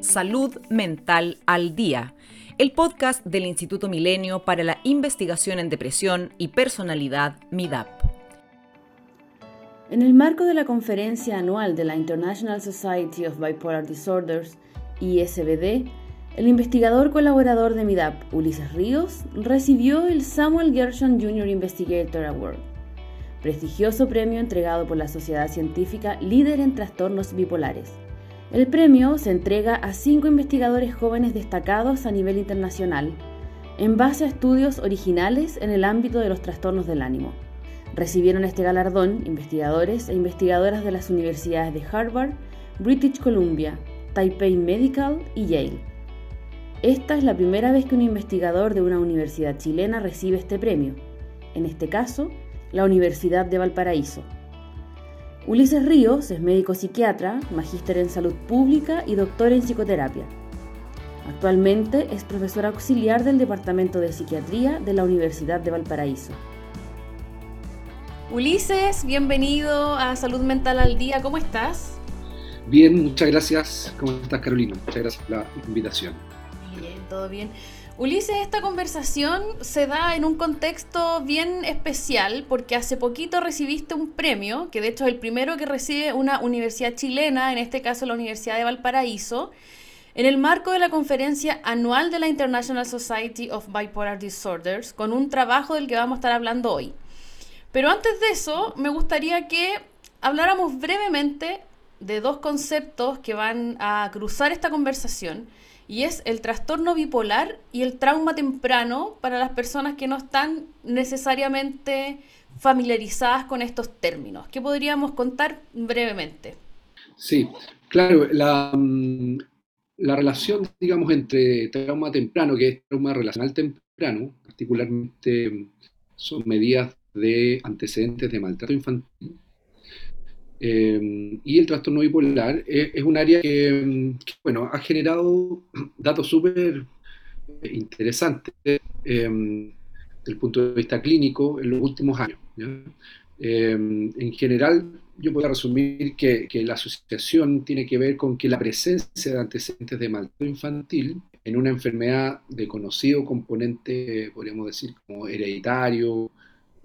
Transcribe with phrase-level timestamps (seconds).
[0.00, 2.14] Salud Mental al Día,
[2.56, 7.88] el podcast del Instituto Milenio para la Investigación en Depresión y Personalidad MIDAP.
[9.90, 14.56] En el marco de la conferencia anual de la International Society of Bipolar Disorders,
[15.00, 15.88] ISBD,
[16.36, 21.48] el investigador colaborador de MIDAP, Ulises Ríos, recibió el Samuel Gershon Jr.
[21.48, 22.58] Investigator Award,
[23.42, 27.90] prestigioso premio entregado por la Sociedad Científica líder en trastornos bipolares.
[28.50, 33.12] El premio se entrega a cinco investigadores jóvenes destacados a nivel internacional,
[33.76, 37.34] en base a estudios originales en el ámbito de los trastornos del ánimo.
[37.94, 42.30] Recibieron este galardón investigadores e investigadoras de las universidades de Harvard,
[42.78, 43.78] British Columbia,
[44.14, 45.80] Taipei Medical y Yale.
[46.80, 50.94] Esta es la primera vez que un investigador de una universidad chilena recibe este premio,
[51.54, 52.30] en este caso,
[52.72, 54.22] la Universidad de Valparaíso.
[55.48, 60.24] Ulises Ríos es médico psiquiatra, magíster en salud pública y doctor en psicoterapia.
[61.26, 66.32] Actualmente es profesor auxiliar del Departamento de Psiquiatría de la Universidad de Valparaíso.
[68.30, 71.98] Ulises, bienvenido a Salud Mental al Día, ¿cómo estás?
[72.66, 73.94] Bien, muchas gracias.
[73.98, 74.74] ¿Cómo estás, Carolina?
[74.84, 76.12] Muchas gracias por la invitación.
[76.78, 77.48] Bien, todo bien.
[77.98, 84.12] Ulises, esta conversación se da en un contexto bien especial porque hace poquito recibiste un
[84.12, 88.06] premio, que de hecho es el primero que recibe una universidad chilena, en este caso
[88.06, 89.50] la Universidad de Valparaíso,
[90.14, 95.12] en el marco de la conferencia anual de la International Society of Bipolar Disorders, con
[95.12, 96.94] un trabajo del que vamos a estar hablando hoy.
[97.72, 99.74] Pero antes de eso, me gustaría que
[100.20, 101.64] habláramos brevemente
[101.98, 105.48] de dos conceptos que van a cruzar esta conversación
[105.88, 110.66] y es el trastorno bipolar y el trauma temprano para las personas que no están
[110.84, 112.18] necesariamente
[112.58, 114.46] familiarizadas con estos términos.
[114.48, 116.56] ¿Qué podríamos contar brevemente?
[117.16, 117.48] Sí,
[117.88, 119.38] claro, la, mm,
[119.98, 125.68] la relación, digamos, entre trauma temprano, que es trauma relacional temprano, particularmente
[126.16, 129.38] son medidas de antecedentes de maltrato infantil,
[130.60, 135.62] eh, y el trastorno bipolar es, un área que, bueno, ha generado
[135.98, 136.84] datos súper
[137.62, 139.72] interesantes eh, desde
[140.26, 142.38] el punto de vista clínico en los últimos años.
[143.38, 148.48] Eh, en general, yo puedo resumir que, que, la asociación tiene que ver con que
[148.48, 154.94] la presencia de antecedentes de maltrato infantil en una enfermedad de conocido componente, podríamos decir,
[155.06, 156.30] como hereditario,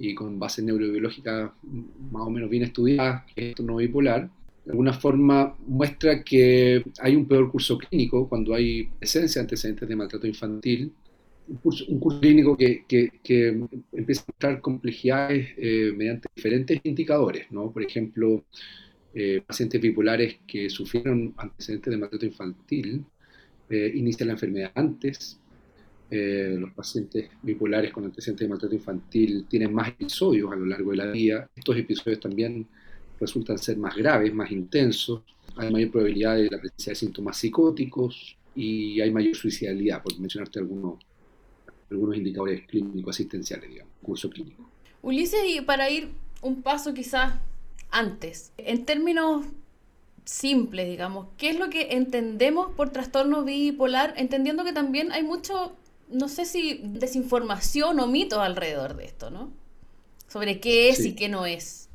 [0.03, 1.52] y con bases neurobiológicas
[2.12, 4.30] más o menos bien estudiadas, que es no bipolar,
[4.66, 9.88] de alguna forma muestra que hay un peor curso clínico cuando hay presencia de antecedentes
[9.88, 10.92] de maltrato infantil,
[11.47, 17.72] un curso, clínico que, que, empieza a mostrar complejidades eh, mediante diferentes indicadores, ¿no?
[17.72, 18.46] Por ejemplo,
[19.13, 23.06] eh, pacientes bipolares que sufrieron antecedentes de maltrato infantil
[23.69, 25.40] eh, inician la enfermedad antes,
[26.16, 30.91] eh, los pacientes bipolares con antecedentes de maltrato infantil tienen más episodios a lo largo
[30.91, 31.50] de la vida.
[31.56, 32.68] Estos episodios también
[33.19, 35.24] resultan ser más graves, más intensos.
[35.56, 40.59] Hay mayor probabilidad de la presencia de síntomas psicóticos y hay mayor suicidalidad, por mencionarte
[40.59, 41.00] algunos,
[41.90, 44.69] algunos indicadores clínicos asistenciales, digamos, curso clínico.
[45.01, 46.09] Ulises, y para ir
[46.44, 47.40] un paso quizás
[47.90, 49.47] antes, en términos
[50.25, 54.13] simples, digamos, ¿qué es lo que entendemos por trastorno bipolar?
[54.16, 55.75] Entendiendo que también hay mucho
[56.13, 59.51] no sé si desinformación o mitos alrededor de esto, ¿no?
[60.28, 61.90] Sobre qué es y qué no es.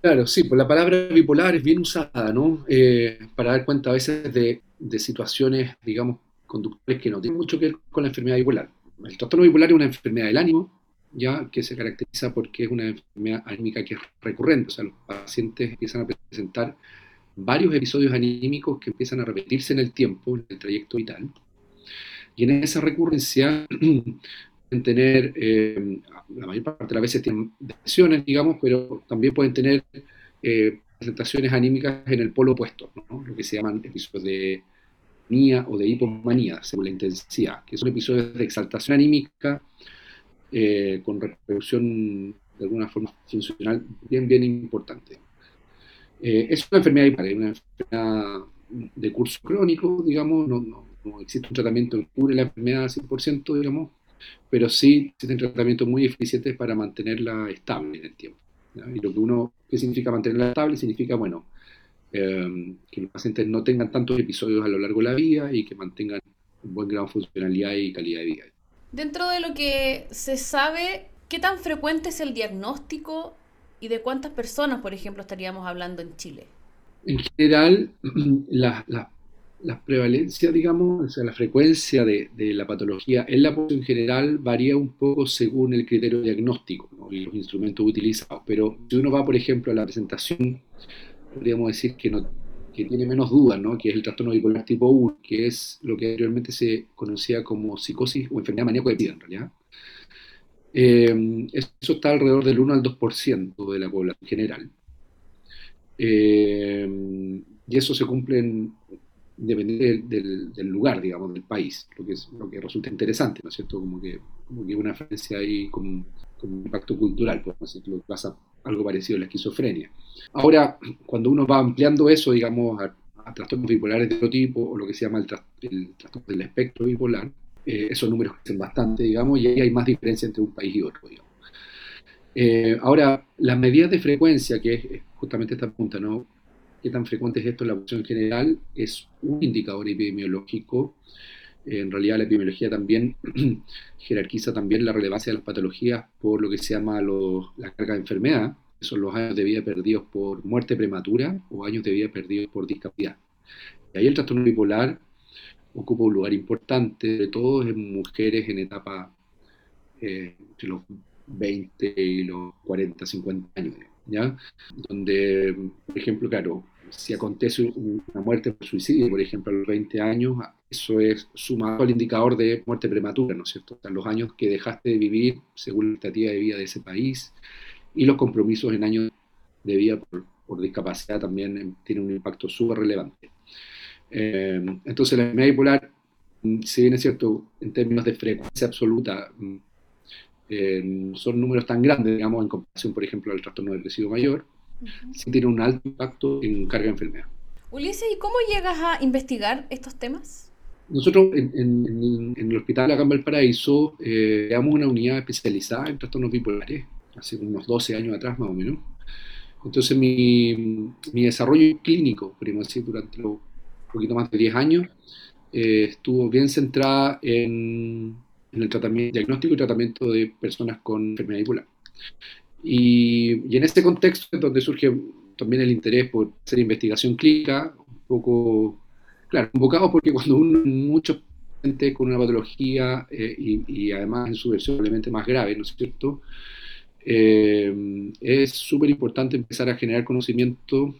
[0.00, 2.64] Claro, sí, pues la palabra bipolar es bien usada, ¿no?
[2.68, 4.62] Eh, para dar cuenta a veces de,
[4.98, 8.70] situaciones, digamos, conductuales que no tienen mucho que ver con la enfermedad bipolar.
[9.04, 10.80] El trastorno bipolar es una enfermedad del ánimo,
[11.12, 14.94] ya que se caracteriza porque es una enfermedad anímica que es recurrente, o sea, los
[15.06, 16.76] pacientes empiezan a presentar
[17.34, 21.28] varios episodios anímicos que empiezan a repetirse en el tiempo, en el trayecto vital,
[22.38, 23.66] y en esa recurrencia
[24.68, 25.98] pueden tener, eh,
[26.36, 29.82] la mayor parte de las veces tienen depresiones, digamos, pero también pueden tener
[30.40, 34.62] eh, presentaciones anímicas en el polo opuesto, lo que se llaman episodios de
[35.28, 39.60] manía o de hipomanía, según la intensidad, que son episodios de exaltación anímica
[40.52, 45.18] eh, con reproducción de alguna forma funcional bien, bien importante.
[46.20, 48.40] es una enfermedad una enfermedad
[48.70, 50.87] de curso crónico, digamos, no no
[51.20, 53.90] existe un tratamiento que cubre la enfermedad al 100%, digamos,
[54.50, 58.38] pero sí existen tratamientos muy eficientes para mantenerla estable en el tiempo.
[58.74, 60.76] Y lo que uno, ¿qué significa mantenerla estable?
[60.76, 61.46] Significa, bueno,
[62.12, 65.64] em, que los pacientes no tengan tantos episodios a lo largo de la vida y
[65.64, 66.20] que mantengan
[66.62, 68.44] un buen grado de funcionalidad y calidad de vida.
[68.92, 73.34] Dentro de lo que se sabe, ¿qué tan frecuente es el diagnóstico
[73.80, 76.46] y de cuántas personas, por ejemplo, estaríamos hablando en Chile?
[77.04, 77.90] En general,
[78.48, 78.84] las
[79.62, 84.76] la prevalencia, digamos, o sea, la frecuencia de, la patología en la población general varía
[84.76, 88.42] un poco según el criterio diagnóstico y los instrumentos utilizados.
[88.46, 90.60] Pero si uno va, por ejemplo, a la presentación,
[91.34, 92.28] podríamos decir que, no,
[92.72, 93.76] que tiene menos dudas, ¿no?
[93.76, 97.76] que es el trastorno bipolar tipo 1, que es lo que anteriormente se conocía como
[97.76, 99.52] psicosis o enfermedad maníaco de vida, en realidad.
[100.72, 104.70] Eh, eso está alrededor del 1 al 2% de la población general.
[106.00, 108.72] Eh, y eso se cumple en,
[109.38, 113.56] independiente del, lugar, digamos, del país, lo que, es, lo que resulta interesante, ¿no es
[113.56, 113.78] cierto?
[113.80, 116.04] Como que, como una diferencia ahí con,
[116.42, 119.90] un impacto cultural, podemos decir, que pasa algo parecido a la esquizofrenia.
[120.32, 122.94] Ahora, cuando uno va ampliando eso, digamos, a,
[123.34, 127.30] trastornos bipolares de otro tipo, o lo que se llama el, trastorno del espectro bipolar,
[127.66, 130.82] eh, esos números crecen bastante, digamos, y ahí hay más diferencia entre un país y
[130.82, 131.28] otro, digamos.
[132.34, 136.24] Eh, ahora, las medidas de frecuencia, que es justamente esta punta, ¿no?
[136.82, 140.94] Qué tan frecuente es esto en la población general, es un indicador epidemiológico.
[141.66, 143.16] En realidad la epidemiología también
[143.98, 147.00] jerarquiza también la relevancia de las patologías por lo que se llama
[147.56, 151.64] la carga de enfermedad, que son los años de vida perdidos por muerte prematura o
[151.64, 153.16] años de vida perdidos por discapacidad.
[153.94, 154.98] Y ahí el trastorno bipolar
[155.74, 159.12] ocupa un lugar importante, de todo en mujeres en etapa
[160.00, 160.82] eh, entre los
[161.26, 163.74] 20 y los 40, 50 años.
[164.88, 170.00] Donde, por ejemplo, claro, si acontece una muerte por suicidio, por ejemplo, a los 20
[170.00, 170.36] años,
[170.70, 173.78] eso es sumado al indicador de muerte prematura, ¿no es cierto?
[173.82, 177.32] O los años que dejaste de vivir según la expectativa de vida de ese país
[177.94, 179.10] y los compromisos en años
[179.64, 180.24] de vida por,
[180.60, 183.30] discapacidad también tienen un impacto súper relevante.
[184.10, 185.90] Eh, entonces, la enfermedad bipolar,
[186.42, 189.56] mm, si bien es cierto, en términos de frecuencia absoluta, mm,
[190.48, 194.44] eh, son números tan grandes, digamos, en comparación, por ejemplo, al trastorno depresivo mayor,
[195.12, 197.26] sí tiene un alto impacto en carga de enfermedad.
[197.70, 200.50] Ulises, ¿y cómo llegas a investigar estos temas?
[200.88, 206.86] Nosotros en, el Hospital Acá en Valparaíso eh, creamos una unidad especializada en trastornos bipolares,
[207.14, 208.78] hace unos 12 años atrás más o menos.
[209.64, 213.38] Entonces mi, mi desarrollo clínico, podríamos decir, durante un
[213.92, 214.86] poquito más de 10 años,
[215.52, 218.16] eh, estuvo bien centrada en
[218.52, 221.66] en el tratamiento, diagnóstico y tratamiento de personas con enfermedad bipolar.
[222.62, 224.92] Y, en este contexto es donde surge
[225.36, 228.78] también el interés por hacer investigación clínica, un poco,
[229.28, 231.22] claro, convocado porque cuando uno, muchos
[231.62, 235.74] gente con una patología eh, y, además en su versión probablemente más grave, ¿no es
[235.76, 236.20] cierto?
[237.04, 240.94] Eh, es súper importante empezar a generar conocimiento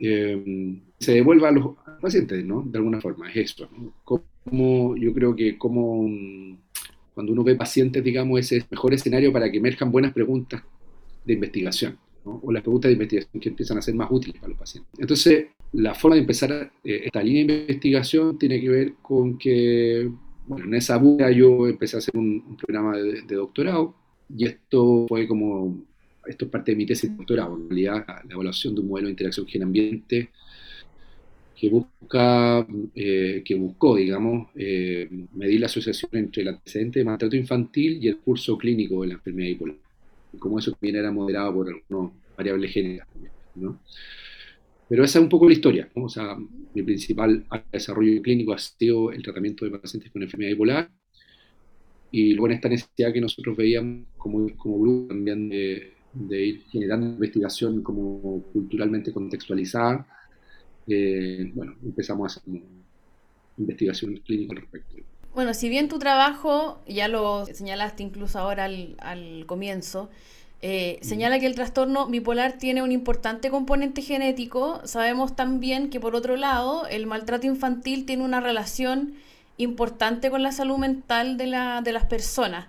[0.00, 2.62] eh, se devuelva a los pacientes, ¿no?
[2.62, 3.68] De alguna forma, es esto.
[3.76, 3.94] ¿no?
[4.48, 6.08] Como, yo creo que como
[7.14, 10.62] cuando uno ve pacientes, digamos, ese es el mejor escenario para que emerjan buenas preguntas
[11.24, 12.40] de investigación, ¿no?
[12.42, 14.92] o las preguntas de investigación que empiezan a ser más útiles para los pacientes.
[14.98, 20.10] Entonces, la forma de empezar eh, esta línea de investigación tiene que ver con que,
[20.46, 23.94] bueno, en esa búsqueda yo empecé a hacer un, programa de, de doctorado
[24.34, 25.88] y esto fue como
[26.28, 29.06] esto es parte de mi tesis de doctorado, en realidad la, evaluación de un modelo
[29.06, 30.30] de interacción gen-ambiente
[31.58, 37.36] que busca, eh, que buscó, digamos, eh, medir la asociación entre el antecedente de maltrato
[37.36, 39.76] infantil y el curso clínico de la enfermedad bipolar.
[40.32, 43.08] Y como eso también era moderado por algunas variables genéticas
[43.56, 43.80] ¿no?
[44.88, 46.36] Pero esa es un poco la historia, O sea,
[46.74, 50.90] mi principal desarrollo clínico ha sido el tratamiento de pacientes con enfermedad bipolar
[52.10, 56.62] y luego en esta necesidad que nosotros veíamos como, como grupo también de de ir
[56.70, 60.06] generando investigación como culturalmente contextualizada,
[60.88, 62.62] eh, bueno, empezamos a hacer
[63.58, 64.96] investigación clínica al respecto.
[65.34, 70.08] Bueno, si bien tu trabajo, ya lo señalaste incluso ahora al, comienzo,
[70.62, 76.16] eh, señala que el trastorno bipolar tiene un importante componente genético, sabemos también que por
[76.16, 79.14] otro lado el maltrato infantil tiene una relación
[79.58, 82.66] importante con la salud mental de, la, de las personas.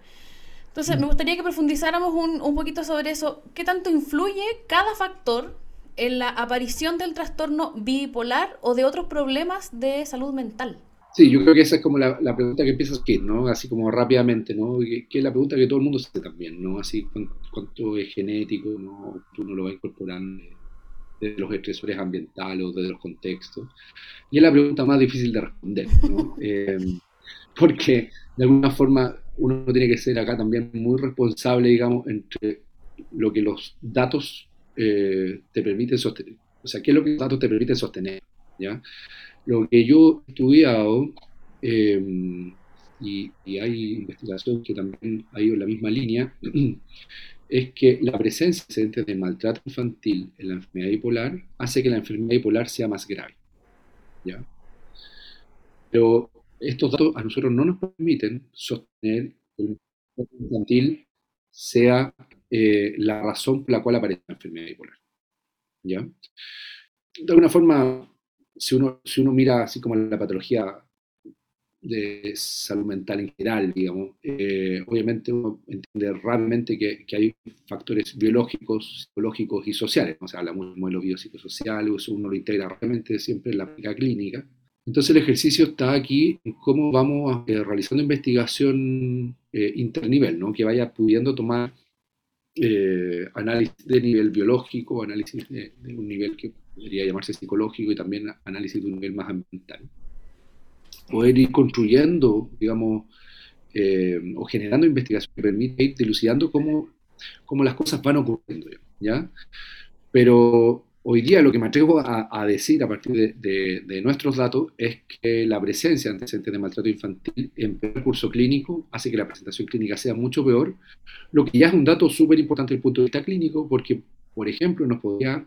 [0.67, 3.41] Entonces, me gustaría que profundizáramos un, un poquito sobre eso.
[3.55, 5.57] ¿Qué tanto influye cada factor
[5.99, 10.79] en la aparición del trastorno bipolar o de otros problemas de salud mental?
[11.13, 13.47] Sí, yo creo que esa es como la, pregunta que empiezas aquí, ¿no?
[13.47, 14.79] Así como rápidamente, ¿no?
[14.79, 16.79] Que, es la pregunta que todo el mundo se hace también, ¿no?
[16.79, 17.07] Así,
[17.51, 19.23] ¿cuánto es genético, ¿no?
[19.35, 20.43] Tú no lo vas incorporando
[21.19, 23.67] de los estresores ambientales o de los contextos.
[24.31, 26.35] Y es la pregunta más difícil de responder, ¿no?
[26.41, 26.77] Eh,
[27.57, 32.61] porque de alguna forma uno tiene que ser acá también muy responsable, digamos, entre
[33.11, 34.48] lo que los datos
[34.81, 36.35] eh, te permiten sostener.
[36.63, 38.23] O sea, ¿qué es lo que los datos te permiten sostener?
[38.57, 38.81] ¿ya?
[39.45, 41.13] Lo que yo he estudiado,
[41.61, 42.53] em,
[43.01, 46.33] y, hay investigación que también ha ido en la misma línea,
[47.49, 52.37] es que la presencia de maltrato infantil en la enfermedad bipolar hace que la enfermedad
[52.37, 53.35] bipolar sea más grave.
[54.23, 54.41] ¿ya?
[55.91, 59.77] Pero estos datos a nosotros no nos permiten sostener que el
[60.15, 61.05] maltrato infantil
[61.51, 62.13] sea
[62.49, 64.97] eh, la razón por la cual aparece la enfermedad bipolar.
[65.83, 66.01] ¿Ya?
[66.01, 68.11] De alguna forma,
[68.55, 70.83] si uno, si uno mira así como la patología
[71.81, 77.33] de salud mental en general, digamos, eh, obviamente uno entiende rápidamente que, hay
[77.67, 80.17] factores biológicos, psicológicos y sociales.
[80.19, 83.95] O sea, hablamos de modelo biopsicosocial, eso uno lo integra realmente siempre en la práctica
[83.95, 84.45] clínica.
[84.85, 90.51] Entonces el ejercicio está aquí en cómo vamos eh, realizando investigación eh, internivel, ¿no?
[90.51, 91.73] que vaya pudiendo tomar
[92.61, 97.95] eh, análisis de nivel biológico, análisis de, de, un nivel que podría llamarse psicológico y
[97.95, 99.89] también análisis de un nivel más ambiental
[101.09, 103.03] poder ir construyendo, digamos,
[103.73, 106.89] eh, o generando investigación que permite ir dilucidando cómo,
[107.45, 109.29] cómo las cosas van ocurriendo, ¿ya?
[110.11, 114.99] Pero hoy día lo que me atrevo a, decir a partir de, nuestros datos es
[115.21, 119.27] que la presencia de antecedentes de maltrato infantil en primer curso clínico hace que la
[119.27, 120.75] presentación clínica sea mucho peor,
[121.31, 124.01] lo que ya es un dato súper importante desde el punto de vista clínico, porque,
[124.33, 125.45] por ejemplo, nos podría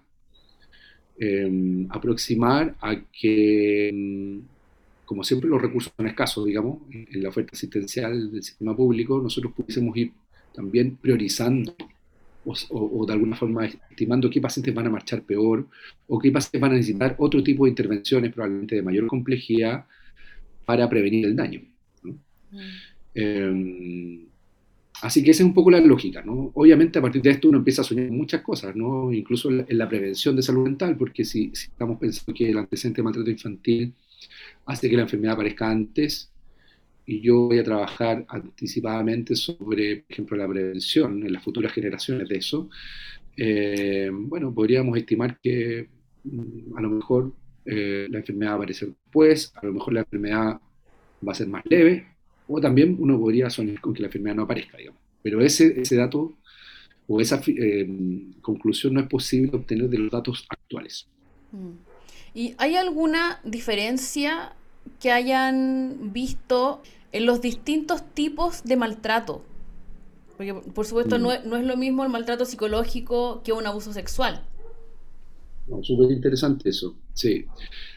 [1.19, 4.41] eh, aproximar a que
[5.05, 9.53] como siempre los recursos son escasos, digamos, en la oferta asistencial del sistema público, nosotros
[9.55, 10.13] pudiésemos ir
[10.55, 11.75] también priorizando
[12.45, 15.69] o, o, de alguna forma estimando qué pacientes van a marchar peor
[16.09, 19.87] o qué pacientes van a necesitar otro tipo de intervenciones probablemente de mayor complejidad
[20.65, 21.63] para prevenir el daño.
[22.03, 22.13] ¿no?
[22.51, 22.59] Mm.
[23.15, 24.27] Eh,
[25.03, 26.51] así que esa es un poco la lógica, ¿no?
[26.55, 29.13] Obviamente a partir de esto uno empieza a soñar muchas cosas, ¿no?
[29.13, 32.51] Incluso en la, en la prevención de salud mental, porque si, si, estamos pensando que
[32.51, 33.95] el antecedente de maltrato infantil
[34.67, 36.32] hace que la enfermedad aparezca antes
[37.05, 42.29] y yo voy a trabajar anticipadamente sobre, por ejemplo, la prevención en las futuras generaciones
[42.29, 42.71] de eso,
[43.37, 45.89] eh, bueno, podríamos estimar que
[46.25, 47.33] mm, a lo mejor
[47.65, 50.61] eh, la enfermedad va a aparecer después, a lo mejor la enfermedad
[51.27, 52.07] va a ser más leve,
[52.47, 55.01] o también uno podría soñar con que la enfermedad no aparezca, digamos.
[55.23, 56.37] Pero ese, ese dato
[57.09, 57.89] o esa eh,
[58.41, 61.09] conclusión no es posible obtener de los datos actuales.
[61.53, 61.93] Mm.
[62.35, 64.55] ¿Y hay alguna diferencia
[65.01, 69.45] que hayan visto en los distintos tipos de maltrato?
[70.37, 73.93] Porque, por supuesto, no, es, no es lo mismo el maltrato psicológico que un abuso
[73.93, 74.43] sexual.
[75.67, 77.47] No, súper interesante eso, sí.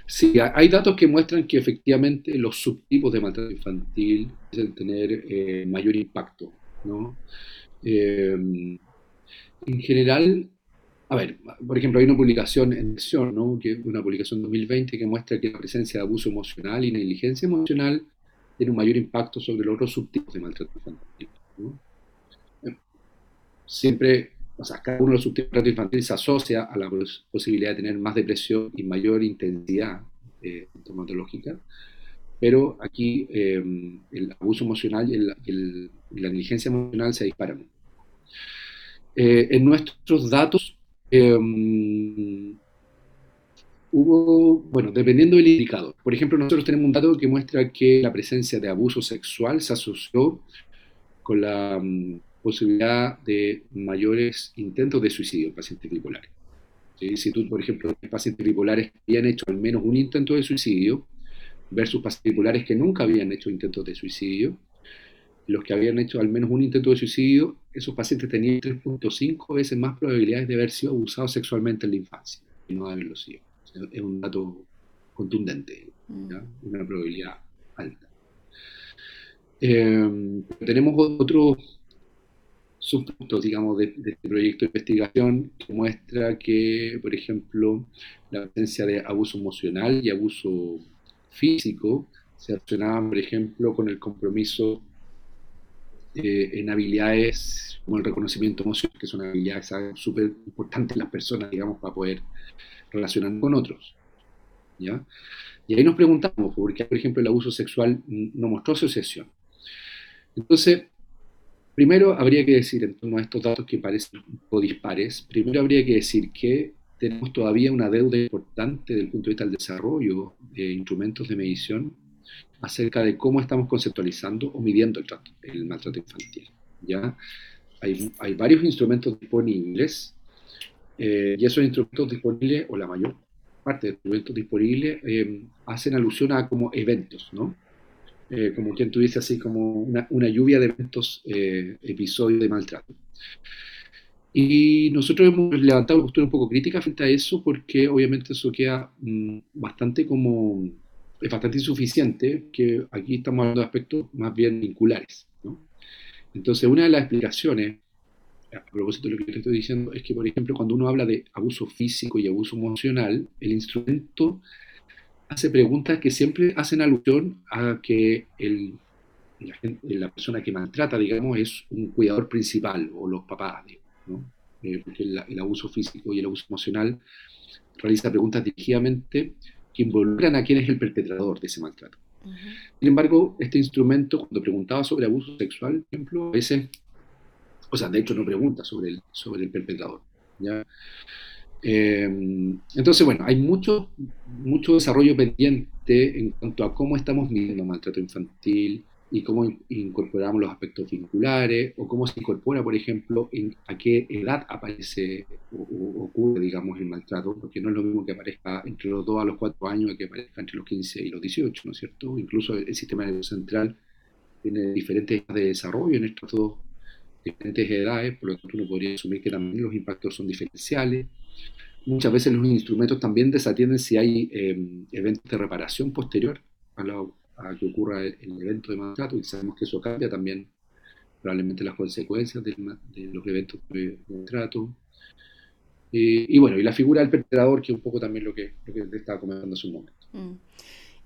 [0.06, 5.66] Sí, hay datos que muestran que efectivamente los subtipos de maltrato infantil pueden tener eh,
[5.66, 6.52] mayor impacto,
[6.84, 7.18] ¿no?
[7.82, 8.36] Eh,
[9.66, 10.50] en general,
[11.08, 12.98] a ver, por ejemplo, hay una publicación en
[13.34, 13.60] ¿no?
[13.62, 18.02] que una publicación 2020 que muestra que la presencia de abuso emocional y negligencia emocional
[18.58, 21.30] tiene un mayor impacto sobre los otros subtipos de maltrato infantil.
[21.58, 21.80] ¿no?
[23.68, 26.90] Siempre, o sea, cada uno de los subtipos de maltrato infantil se asocia a la
[27.32, 30.02] posibilidad de tener más depresión y mayor intensidad
[30.42, 30.70] eh,
[32.40, 33.64] pero aquí eh,
[34.12, 37.66] el abuso emocional y, la negligencia emocional se disparan.
[39.16, 40.78] Eh, en nuestros datos
[41.12, 41.38] eh,
[43.92, 45.96] hubo, bueno, dependiendo del indicador.
[46.04, 49.74] Por ejemplo, nosotros tenemos un dato que muestra que la presencia de abuso sexual se
[49.74, 50.42] asoció
[51.24, 56.30] con la um, posibilidad de mayores intentos de suicidio en pacientes bipolares.
[57.00, 60.44] Si tú, por ejemplo, tienes pacientes bipolares que habían hecho al menos un intento de
[60.44, 61.06] suicidio
[61.72, 64.58] versus pacientes bipolares que nunca habían hecho intentos de suicidio,
[65.48, 69.78] los que habían hecho al menos un intento de suicidio, esos pacientes tenían 3.5 veces
[69.78, 73.42] más probabilidades de haber sido abusados sexualmente en la infancia y no de haberlo sido.
[73.64, 74.66] O sea, es un dato
[75.14, 76.30] contundente, mm.
[76.30, 76.44] ¿ya?
[76.64, 77.38] una probabilidad
[77.76, 78.08] alta.
[79.62, 81.80] Eh, tenemos otros
[82.80, 87.86] subpuntos, digamos, de, de, este proyecto de investigación que muestra que, por ejemplo,
[88.30, 90.80] la presencia de abuso emocional y abuso
[91.30, 94.82] físico se relacionaban, por ejemplo, con el compromiso
[96.16, 101.52] eh, en habilidades como el reconocimiento emocional, que son habilidades súper importantes en las personas,
[101.52, 102.22] digamos, para poder
[102.92, 103.96] relacionar con otros.
[104.80, 105.04] ¿ya?
[105.68, 109.28] Y ahí nos preguntamos, ¿por qué, por ejemplo, el abuso sexual no mostró asociación?
[110.36, 110.86] Entonces,
[111.76, 115.60] primero habría que decir, en torno a estos datos que parecen un poco dispares, primero
[115.60, 119.54] habría que decir que tenemos todavía una deuda importante desde el punto de vista del
[119.54, 121.94] desarrollo de instrumentos de medición
[122.62, 126.50] acerca de cómo estamos conceptualizando o midiendo el, trato, el maltrato infantil.
[126.82, 127.16] ¿ya?
[127.82, 130.16] Hay, varios instrumentos disponibles
[130.98, 133.16] eh, y esos instrumentos disponibles, o la mayor
[133.64, 137.56] parte de los instrumentos disponibles, eh, hacen alusión a como eventos, ¿no?
[138.30, 142.94] Eh, como quien tuviese así como una, lluvia de eventos, eh, episodios de maltrato.
[144.34, 148.52] Y nosotros hemos levantado una postura un poco crítica frente a eso porque obviamente eso
[148.52, 150.68] queda mmm, bastante como
[151.22, 155.28] es bastante insuficiente, que aquí estamos hablando de aspectos más bien vinculares.
[156.34, 157.78] Entonces, una de las explicaciones,
[158.54, 161.24] a propósito de lo que estoy diciendo, es que, por ejemplo, cuando uno habla de
[161.34, 164.42] abuso físico y abuso emocional, el instrumento
[165.30, 168.74] hace preguntas que siempre hacen alusión a que el,
[169.40, 173.64] la, persona que maltrata, digamos, es un cuidador principal o los papás,
[174.64, 177.00] eh, porque el, abuso físico y el abuso emocional
[177.78, 179.34] realiza preguntas dirigidamente
[179.76, 181.98] que involucran a quién es el perpetrador de ese maltrato.
[182.80, 186.70] Sin embargo, este instrumento, cuando preguntaba sobre abuso sexual, por ejemplo, a veces,
[187.70, 190.02] o sea, de hecho no pregunta sobre el, sobre el perpetrador.
[191.62, 192.04] Eh,
[192.76, 193.90] entonces, bueno, hay mucho,
[194.28, 198.84] mucho desarrollo pendiente en cuanto a cómo estamos midiendo maltrato infantil,
[199.16, 204.06] y cómo incorporamos los aspectos vinculares o cómo se incorpora, por ejemplo, en a qué
[204.10, 208.90] edad aparece o, ocurre, digamos, el maltrato, porque no es lo mismo que aparezca entre
[208.90, 211.72] los 2 a los 4 años que aparezca entre los 15 y los 18, ¿no
[211.72, 212.20] es cierto?
[212.20, 213.78] Incluso el, sistema nervioso central
[214.42, 216.56] tiene diferentes edades de desarrollo en estas dos
[217.24, 221.08] diferentes edades, por lo tanto uno podría asumir que también los impactos son diferenciales.
[221.86, 226.42] Muchas veces los instrumentos también desatienden si hay eh, eventos de reparación posterior
[226.76, 227.02] a la
[227.38, 230.48] a que ocurra el, evento de maltrato y sabemos que eso cambia también
[231.22, 232.56] probablemente las consecuencias de,
[233.12, 234.70] los eventos de maltrato.
[235.92, 238.74] y bueno, y la figura del perpetrador, que es un poco también lo que, lo
[238.74, 240.08] que te estaba comentando hace un momento.
[240.14, 240.34] Mm.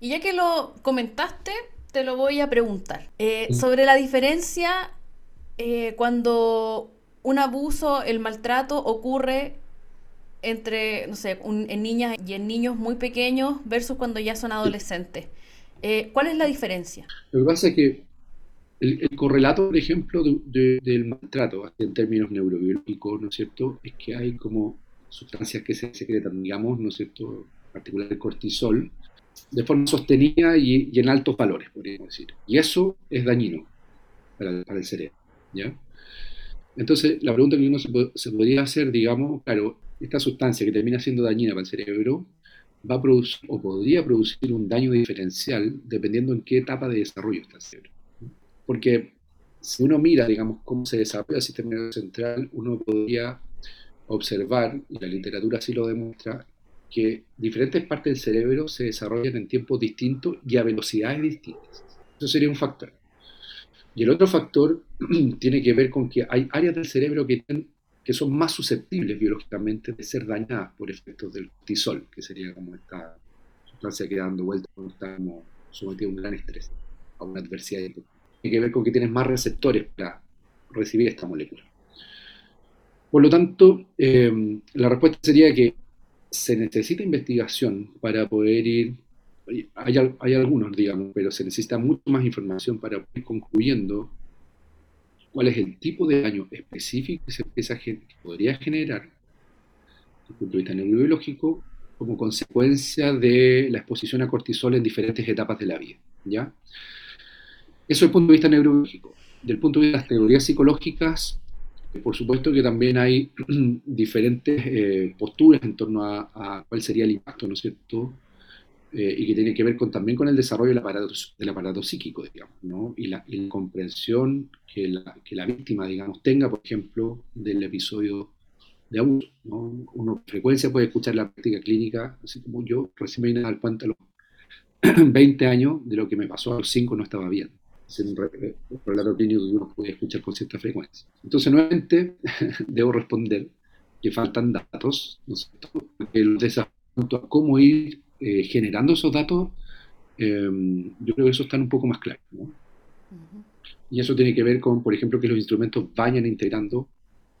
[0.00, 1.52] Y ya que lo comentaste,
[1.92, 3.10] te lo voy a preguntar.
[3.18, 3.54] Eh, mm.
[3.54, 4.90] Sobre la diferencia
[5.58, 6.90] eh, cuando
[7.22, 9.56] un abuso, el maltrato ocurre
[10.42, 15.26] entre, no sé, en niñas y en niños muy pequeños versus cuando ya son adolescentes.
[15.82, 17.06] Eh, ¿Cuál es la diferencia?
[17.32, 18.02] Lo que pasa es que
[18.80, 24.32] el, correlato, por ejemplo, del maltrato en términos neurobiológicos, ¿no es cierto?, es que hay
[24.32, 28.90] como sustancias que se secretan, digamos, ¿no es cierto?, en particular el cortisol,
[29.50, 32.28] de forma sostenida y, en altos valores, podríamos decir.
[32.46, 33.66] Y eso es dañino
[34.38, 35.14] para, el cerebro,
[35.52, 35.74] ¿ya?
[36.76, 40.98] Entonces, la pregunta que uno se, se podría hacer, digamos, claro, esta sustancia que termina
[40.98, 42.24] siendo dañina para el cerebro,
[42.88, 47.42] va a producir o podría producir un daño diferencial dependiendo en qué etapa de desarrollo
[47.42, 47.90] está el cerebro.
[48.66, 49.12] Porque
[49.60, 53.38] si uno mira, digamos, cómo se desarrolla el sistema nervioso central, uno podría
[54.06, 56.46] observar, y la literatura así lo demuestra,
[56.90, 61.84] que diferentes partes del cerebro se desarrollan en tiempos distintos y a velocidades distintas.
[62.18, 62.92] Eso sería un factor.
[63.94, 64.82] Y el otro factor
[65.38, 67.68] tiene que ver con que hay áreas del cerebro que tienen
[68.04, 72.74] que son más susceptibles biológicamente de ser dañadas por efectos del cortisol, que sería como
[72.74, 73.16] esta
[73.64, 76.70] sustancia que dando vuelta cuando estamos sometidos a un gran estrés,
[77.18, 77.80] a una adversidad.
[77.80, 80.20] Tiene que ver con que tienes más receptores para
[80.70, 81.62] recibir esta molécula.
[83.10, 85.74] Por lo tanto, eh, la respuesta sería que
[86.30, 88.94] se necesita investigación para poder ir,
[89.74, 94.10] hay, hay, algunos, digamos, pero se necesita mucho más información para ir concluyendo
[95.32, 100.56] cuál es el tipo de daño específico que, esa gente podría generar desde el punto
[100.56, 101.64] de vista neurobiológico
[101.98, 105.98] como consecuencia de la exposición a cortisol en diferentes etapas de la vida.
[106.24, 106.52] ¿ya?
[107.86, 109.14] Eso es el punto de vista neurobiológico.
[109.42, 111.40] Del punto de vista de las teorías psicológicas,
[112.02, 113.30] por supuesto que también hay
[113.84, 118.12] diferentes eh, posturas en torno a, cuál sería el impacto, ¿no es cierto?,
[118.92, 121.82] eh, y que tiene que ver con, también con el desarrollo del aparato, del aparato
[121.82, 122.94] psíquico, digamos, ¿no?
[122.96, 128.30] y, la, comprensión que la, que la, víctima, digamos, tenga, por ejemplo, del episodio
[128.90, 129.28] de abuso.
[129.44, 129.86] ¿no?
[129.94, 133.44] Uno con frecuencia puede escuchar la práctica clínica, así como yo recién me vine a
[133.44, 133.96] dar cuenta a los
[135.12, 137.50] 20 años de lo que me pasó a los 5 no estaba bien.
[137.88, 138.16] Es un,
[138.86, 141.06] relato clínico que uno puede escuchar con cierta frecuencia.
[141.22, 142.16] Entonces, nuevamente,
[142.66, 143.48] debo responder
[144.02, 145.86] que faltan datos, ¿no es cierto?
[146.12, 149.48] El desafío a cómo ir eh, generando esos datos,
[150.18, 152.20] em, yo creo que eso está un poco más claro.
[153.90, 156.88] Y eso tiene que ver con, por ejemplo, que los instrumentos vayan integrando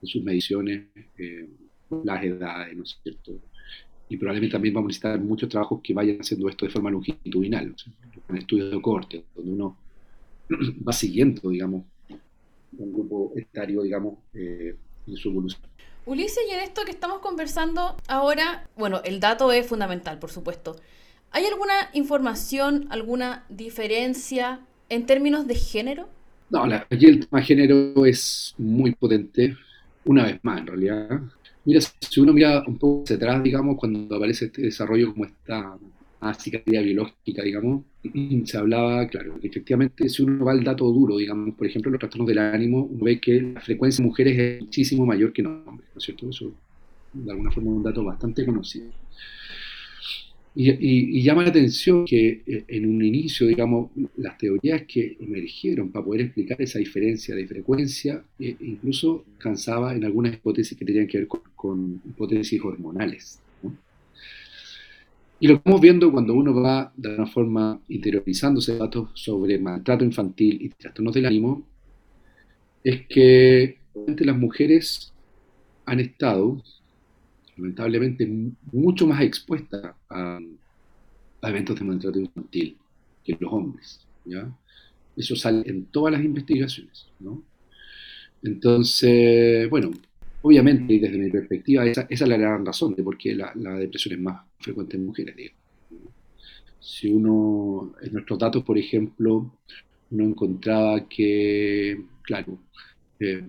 [0.02, 0.86] en sus mediciones
[1.18, 1.48] eh,
[2.04, 3.32] las edades, ¿no es cierto?
[4.08, 7.74] Y probablemente también vamos a necesitar muchos trabajos que vayan haciendo esto de forma longitudinal,
[8.26, 9.76] con estudios de corte, donde uno
[10.88, 11.84] va siguiendo, digamos,
[12.78, 14.74] un grupo etario, digamos, eh,
[15.06, 15.62] en su evolución.
[16.06, 20.76] Ulises, y en esto que estamos conversando ahora, bueno, el dato es fundamental, por supuesto.
[21.30, 26.08] ¿Hay alguna información, alguna diferencia en términos de género?
[26.48, 29.56] No, aquí el tema género es muy potente,
[30.04, 31.20] una vez más en realidad.
[31.64, 35.78] Mira, si uno mira un poco hacia atrás, digamos, cuando aparece este desarrollo como esta
[36.36, 37.84] psiquiatría biológica, digamos,
[38.44, 42.28] se hablaba, claro, efectivamente si uno va al dato duro, digamos, por ejemplo, los trastornos
[42.28, 45.88] del ánimo, uno ve que la frecuencia de mujeres es muchísimo mayor que en hombres,
[45.94, 46.28] ¿no es cierto?
[46.30, 46.52] Eso,
[47.12, 48.86] de alguna forma, es un dato bastante conocido.
[50.54, 56.04] Y, llama la atención que eh, en un inicio, digamos, las teorías que emergieron para
[56.04, 61.18] poder explicar esa diferencia de frecuencia, eh, incluso cansaba en algunas hipótesis que tenían que
[61.18, 63.40] ver con, hipótesis hormonales.
[65.40, 70.60] Y lo estamos viendo cuando uno va de una forma interiorizándose datos sobre maltrato infantil
[70.60, 71.66] y trastornos del ánimo,
[72.84, 73.78] es que
[74.18, 75.14] las mujeres
[75.86, 76.62] han estado
[77.56, 78.28] lamentablemente
[78.70, 80.38] mucho más expuesta a,
[81.42, 82.76] eventos de maltrato infantil
[83.24, 84.06] que los hombres.
[84.26, 84.46] ¿ya?
[85.16, 87.06] Eso sale en todas las investigaciones.
[87.18, 87.42] ¿no?
[88.42, 89.90] Entonces, bueno,
[90.42, 94.20] obviamente, desde mi perspectiva, esa, es la gran razón de por qué la, depresión es
[94.20, 95.52] más frecuente en mujeres.
[96.78, 99.52] Si uno, en nuestros datos, por ejemplo,
[100.10, 102.58] uno encontraba que, claro,
[103.18, 103.42] eh,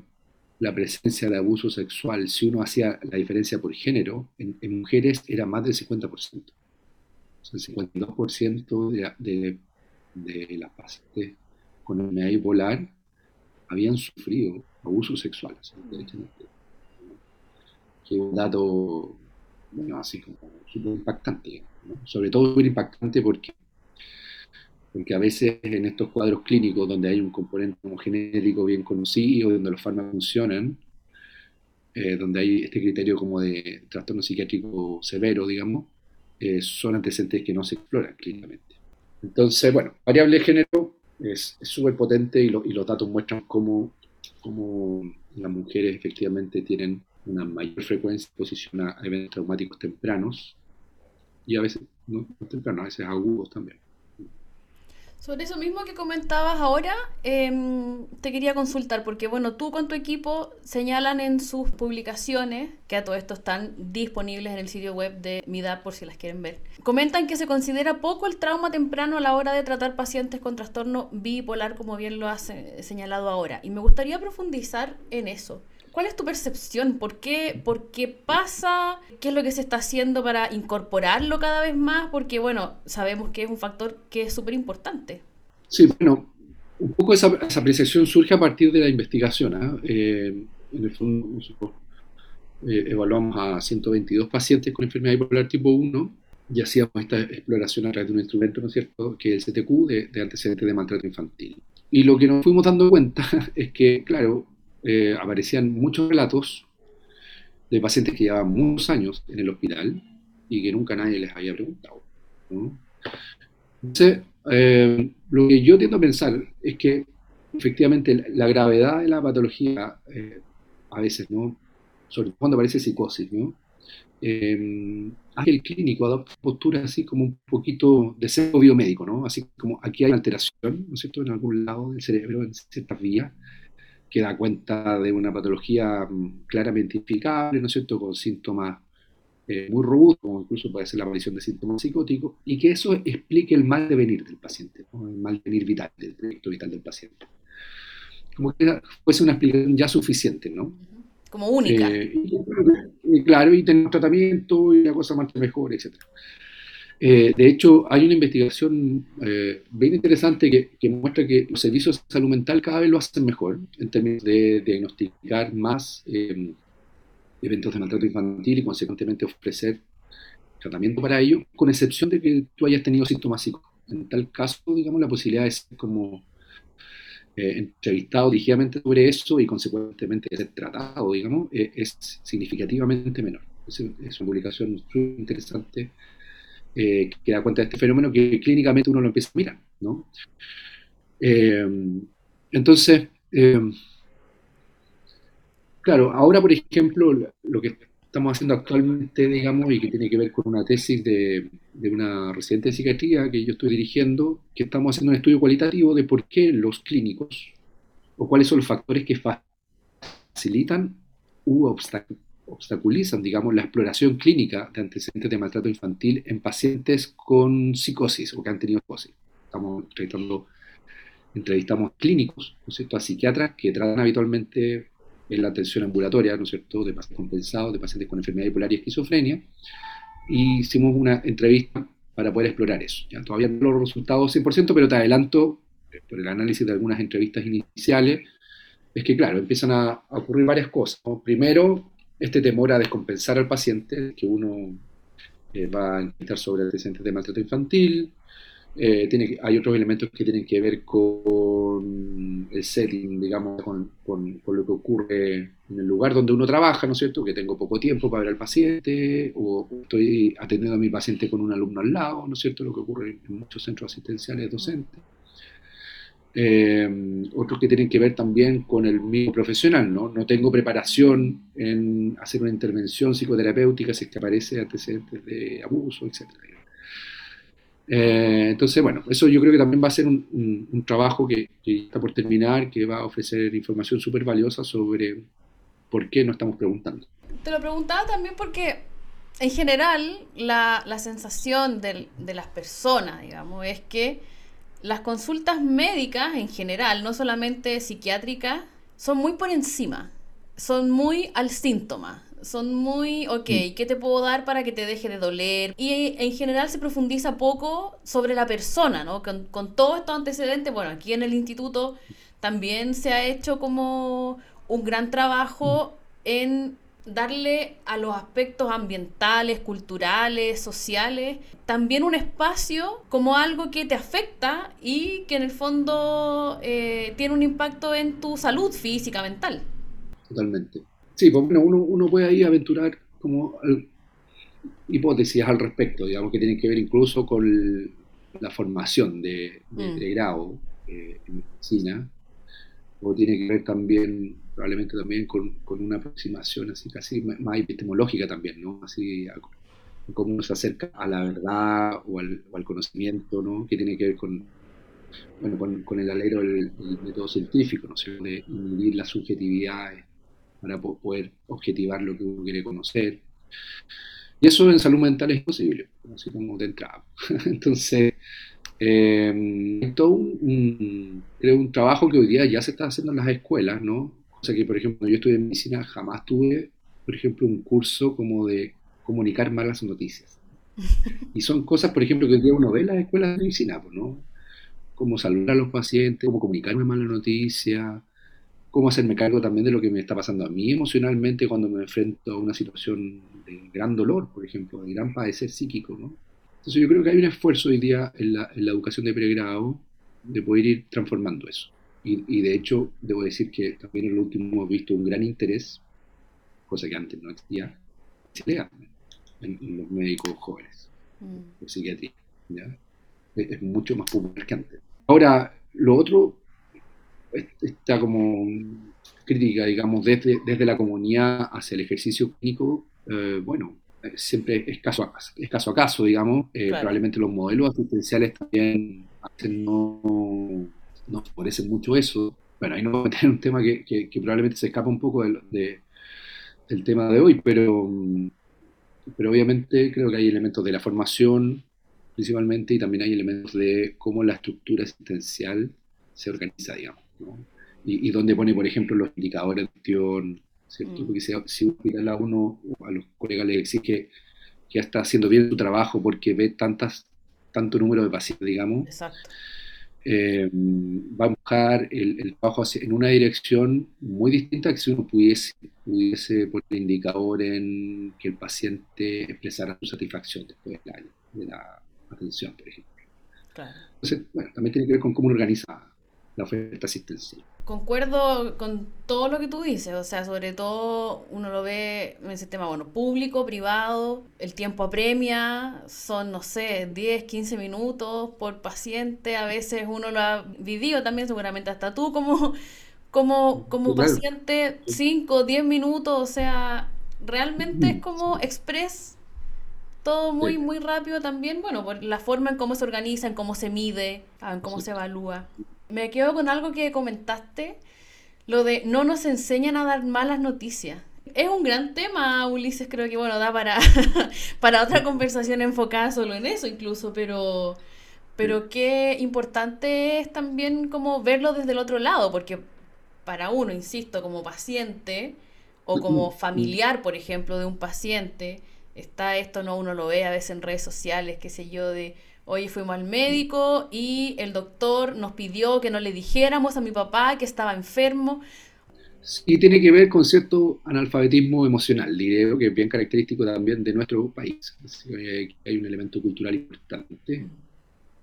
[0.60, 5.45] la presencia de abuso sexual, si uno hacía la diferencia por género, en, mujeres era
[5.45, 6.12] más del 50%.
[6.12, 9.58] O sea, el 52% de, de,
[10.13, 11.34] de, las pacientes
[11.84, 12.88] con enfermedad bipolar
[13.69, 15.58] habían sufrido abuso sexual.
[15.89, 19.15] Que es un dato,
[19.71, 20.38] bueno, así como
[20.71, 21.63] súper impactante.
[22.05, 23.53] Sobre todo súper impactante porque
[24.93, 29.71] porque a veces en estos cuadros clínicos donde hay un componente genético bien conocido, donde
[29.71, 30.77] los fármacos funcionan,
[31.93, 35.86] eh, donde hay este criterio como de trastorno psiquiátrico severo, digamos,
[36.39, 38.75] eh, son antecedentes que no se exploran clínicamente.
[39.21, 43.93] Entonces, bueno, variable de género es súper potente y, los datos muestran cómo,
[44.41, 50.55] cómo, las mujeres efectivamente tienen una mayor frecuencia de exposición a eventos traumáticos tempranos
[51.45, 53.77] y a veces no tempranos, a veces agudos también.
[55.21, 59.93] Sobre eso mismo que comentabas ahora, em, te quería consultar, porque bueno, tú con tu
[59.93, 65.21] equipo señalan en sus publicaciones, que a todo esto están disponibles en el sitio web
[65.21, 69.17] de MIDAP por si las quieren ver, comentan que se considera poco el trauma temprano
[69.17, 73.60] a la hora de tratar pacientes con trastorno bipolar, como bien lo has señalado ahora.
[73.62, 75.62] Y me gustaría profundizar en eso.
[75.91, 76.97] ¿Cuál es tu percepción?
[76.99, 78.99] ¿Por qué, ¿Por qué pasa?
[79.19, 82.10] ¿Qué es lo que se está haciendo para incorporarlo cada vez más?
[82.12, 85.21] Porque, bueno, sabemos que es un factor que es súper importante.
[85.67, 86.32] Sí, bueno,
[86.80, 89.54] un poco esa, esa, surge a partir de la investigación.
[89.54, 89.77] ¿ah?
[89.84, 91.71] Eh, en el fondo, nosotros
[92.67, 96.12] eh, evaluamos a 122 pacientes con enfermedad bipolar tipo 1
[96.54, 99.54] y hacíamos esta exploración a través de un instrumento, ¿no es cierto?, que es el
[99.54, 101.58] CTQ, de antecedentes de maltrato infantil.
[101.91, 103.23] Y lo que nos fuimos dando cuenta
[103.56, 104.45] es que, claro,
[104.83, 106.65] eh, aparecían muchos relatos
[107.69, 110.01] de pacientes que llevaban muchos años en el hospital
[110.49, 112.01] y que nunca nadie les había preguntado.
[113.81, 117.05] Entonces, eh, lo que yo tiendo a pensar es que
[117.53, 120.39] efectivamente la gravedad de la patología, eh,
[120.89, 121.55] a veces, ¿no?
[122.09, 123.53] sobre todo cuando aparece psicosis, ¿no?
[125.43, 129.25] que el clínico adopte postura así como un poquito de ser biomédico, ¿no?
[129.25, 133.01] Así como aquí hay alteración, ¿no es cierto?, en algún lado del cerebro, en ciertas
[133.01, 133.31] vías,
[134.12, 138.78] que da cuenta de una patología mm, claramente identificable, ¿no es cierto?, con síntomas
[139.47, 142.93] eh, muy robustos, como incluso puede ser la aparición de síntomas psicóticos, y que eso
[142.93, 147.26] explique el mal devenir del paciente, el mal devenir vital, del proyecto vital del paciente.
[148.36, 150.74] Como que fuese una explicación ya suficiente, ¿no?
[151.30, 151.89] Como única.
[151.89, 152.13] Eh,
[153.04, 156.06] y, claro, y tener tratamiento y la cosa más mejor, etcétera.
[157.03, 162.03] Eh, de hecho, hay una investigación eh, bien interesante que, muestra que los servicios de
[162.07, 166.53] salud mental cada vez lo hacen mejor en términos de diagnosticar más eh,
[167.41, 169.79] eventos de maltrato infantil y consecuentemente ofrecer
[170.59, 173.71] tratamiento para ello, con excepción de que tú hayas tenido síntomas psicóticos.
[173.87, 176.23] En tal caso, digamos, la posibilidad ser como
[177.35, 183.41] entrevistado dirigidamente sobre eso y consecuentemente ser tratado, digamos, es significativamente menor.
[183.67, 185.89] Es, es una publicación muy interesante
[186.75, 189.60] eh, que da cuenta de este fenómeno que clínicamente uno lo empieza a mirar.
[189.79, 190.07] ¿no?
[191.19, 191.65] Eh,
[192.51, 193.60] entonces, eh,
[195.81, 200.31] claro, ahora por ejemplo, lo que estamos haciendo actualmente, digamos, y que tiene que ver
[200.31, 204.95] con una tesis de, de una residente de psiquiatría que yo estoy dirigiendo, que estamos
[204.95, 207.53] haciendo un estudio cualitativo de por qué los clínicos,
[208.17, 209.19] o cuáles son los factores que
[210.34, 210.95] facilitan
[211.45, 217.75] u obstaculizan obstaculizan, digamos, la exploración clínica de antecedentes de maltrato infantil en pacientes con
[217.75, 219.13] psicosis o que han tenido psicosis.
[219.45, 220.47] Estamos entrevistando,
[221.36, 224.88] entrevistamos clínicos, ¿no es cierto?, a psiquiatras que tratan habitualmente
[225.30, 228.71] en la atención ambulatoria, ¿no es cierto?, de pacientes compensados, de pacientes con enfermedad bipolar
[228.71, 229.41] y esquizofrenia,
[230.30, 233.06] y hicimos una entrevista para poder explorar eso.
[233.10, 236.99] Ya todavía no los resultados 100%, pero te adelanto, eh, por el análisis de algunas
[236.99, 238.21] entrevistas iniciales,
[238.93, 241.01] es que, claro, empiezan a, ocurrir varias cosas.
[241.23, 244.75] Primero, este temor a descompensar al paciente, que uno
[245.53, 248.12] eh, va a intentar sobre antecedentes de maltrato infantil,
[248.75, 254.39] eh, tiene, hay otros elementos que tienen que ver con el setting, digamos, con, con,
[254.45, 257.23] lo que ocurre en el lugar donde uno trabaja, ¿no es cierto?
[257.23, 261.41] Que tengo poco tiempo para ver al paciente, o estoy atendiendo a mi paciente con
[261.41, 262.63] un alumno al lado, ¿no es cierto?
[262.63, 264.99] Lo que ocurre en muchos centros asistenciales docentes.
[266.33, 270.07] Eh, otros que tienen que ver también con el mismo profesional, ¿no?
[270.07, 276.05] No tengo preparación en hacer una intervención psicoterapéutica si es que aparece antecedentes de abuso,
[276.05, 276.29] etc.
[277.87, 281.99] Eh, entonces, bueno, eso yo creo que también va a ser un, trabajo que, está
[281.99, 285.21] por terminar, que va a ofrecer información súper valiosa sobre
[285.89, 287.05] por qué no estamos preguntando.
[287.43, 288.79] Te lo preguntaba también porque
[289.41, 294.21] en general la, la sensación de, de las personas, digamos, es que
[294.81, 298.61] las consultas médicas en general, no solamente psiquiátricas,
[298.97, 300.11] son muy por encima,
[300.57, 303.45] son muy al síntoma, son muy, ok.
[303.75, 305.73] ¿qué te puedo dar para que te deje de doler?
[305.77, 309.21] Y en general se profundiza poco sobre la persona, ¿no?
[309.23, 311.97] Con, con todos estos antecedentes, bueno, aquí en el instituto
[312.39, 320.59] también se ha hecho como un gran trabajo en darle a los aspectos ambientales, culturales,
[320.59, 327.13] sociales, también un espacio como algo que te afecta y que en el fondo eh,
[327.17, 329.61] tiene un impacto en tu salud física, mental.
[330.29, 330.81] Totalmente.
[331.15, 333.59] Sí, pues bueno, uno, uno puede ahí aventurar como
[334.87, 337.91] hipótesis al respecto, digamos, que tienen que ver incluso con
[338.39, 340.11] la formación de, de, mm.
[340.13, 342.09] grado eh, en medicina,
[343.01, 348.27] o tiene que ver también probablemente también con, con, una aproximación así casi más epistemológica
[348.27, 348.81] también, ¿no?
[348.83, 349.27] Así
[350.13, 353.65] cómo uno se acerca a la verdad o al, conocimiento, ¿no?
[353.67, 354.43] Que tiene que ver con,
[355.41, 356.71] bueno, con, el alero del,
[357.03, 358.23] método científico, ¿no?
[358.23, 360.03] de inhibir las subjetividades
[360.61, 363.19] para poder objetivar lo que uno quiere conocer.
[364.39, 367.03] Y eso en salud mental es posible, así como de entrada.
[367.45, 368.13] Entonces,
[368.79, 373.27] eh, todo un, creo un trabajo que hoy día ya se está haciendo en las
[373.27, 374.11] escuelas, ¿no?
[374.41, 376.71] O sea que, por ejemplo, yo estudié medicina, jamás tuve,
[377.06, 378.73] por ejemplo, un curso como de
[379.04, 380.39] comunicar malas noticias.
[381.34, 383.82] Y son cosas, por ejemplo, que hoy día uno ve en las escuelas de medicina,
[383.82, 384.17] pues, ¿no?
[384.95, 388.01] Cómo saludar a los pacientes, cómo comunicar una mala noticia,
[388.71, 391.82] cómo hacerme cargo también de lo que me está pasando a mí emocionalmente cuando me
[391.82, 396.15] enfrento a una situación de gran dolor, por ejemplo, de gran padecer psíquico, ¿no?
[396.60, 399.13] Entonces yo creo que hay un esfuerzo hoy día en la, en la educación de
[399.13, 399.80] pregrado
[400.23, 401.69] de poder ir transformando eso.
[402.03, 405.79] Y, de hecho, debo decir que también en lo último hemos visto un gran interés,
[406.65, 407.77] cosa que antes no existía,
[409.41, 411.61] en, los médicos jóvenes, mm.
[411.61, 412.11] de psiquiatría.
[413.35, 414.79] Es, mucho más popular que antes.
[415.05, 416.35] Ahora, lo otro
[417.61, 418.47] está como
[419.23, 423.75] crítica, digamos, desde, desde la comunidad hacia el ejercicio clínico, eh, bueno,
[424.15, 426.47] siempre es caso a caso, es caso, a caso digamos.
[426.53, 429.05] Eh, probablemente los modelos asistenciales también
[429.49, 430.67] no
[431.07, 432.35] nos favorece mucho eso.
[432.59, 435.23] Bueno, ahí no vamos a tener un tema que, que, probablemente se escapa un poco
[435.23, 437.89] del, del tema de hoy, pero,
[439.17, 441.63] pero obviamente creo que hay elementos de la formación
[442.15, 445.71] principalmente y también hay elementos de cómo la estructura asistencial
[446.13, 447.37] se organiza, digamos, ¿no?
[447.85, 451.01] y, y donde pone, por ejemplo, los indicadores de gestión, ¿cierto?
[451.01, 451.05] Mm.
[451.05, 451.73] Porque si, si
[452.07, 454.09] a uno, a los colegas les exige
[454.69, 457.05] que ya está haciendo bien su trabajo porque ve tantas,
[457.51, 459.29] tanto número de pacientes, digamos, Exacto.
[460.03, 465.53] Eh, va a buscar el, trabajo en una dirección muy distinta que si uno pudiese,
[465.85, 472.53] pudiese poner el indicador en que el paciente expresara su satisfacción después de la, atención,
[472.57, 472.91] por ejemplo.
[473.95, 475.87] Entonces, bueno, también tiene que ver con cómo uno organiza
[476.35, 477.43] la oferta asistencial.
[477.71, 482.31] Concuerdo con todo lo que tú dices, o sea, sobre todo uno lo ve en
[482.31, 488.57] el sistema, bueno, público, privado, el tiempo apremia, son, no sé, 10, 15 minutos por
[488.57, 492.51] paciente, a veces uno lo ha vivido también, seguramente hasta tú como,
[493.10, 496.89] como, como paciente, 5, 10 minutos, o sea,
[497.25, 499.15] realmente es como express,
[500.03, 503.55] todo muy, muy rápido también, bueno, por la forma en cómo se organiza, en cómo
[503.55, 505.47] se mide, en cómo se evalúa
[505.91, 507.77] me quedo con algo que comentaste,
[508.47, 510.99] lo de no nos enseñan a dar malas noticias.
[511.34, 513.77] Es un gran tema, Ulises, creo que bueno, da para,
[514.60, 517.77] para otra conversación enfocada solo en eso incluso, pero,
[518.36, 522.60] pero qué importante es también como verlo desde el otro lado, porque
[523.23, 525.36] para uno, insisto, como paciente
[525.86, 528.62] o como familiar, por ejemplo, de un paciente,
[528.95, 532.15] está esto, no uno lo ve a veces en redes sociales, qué sé yo, de
[532.45, 536.91] Hoy fuimos al médico y el doctor nos pidió que no le dijéramos a mi
[536.91, 538.41] papá que estaba enfermo.
[539.21, 543.93] Sí, tiene que ver con cierto analfabetismo emocional, diría que es bien característico también de
[543.93, 544.75] nuestro país.
[545.65, 547.45] hay un elemento cultural importante.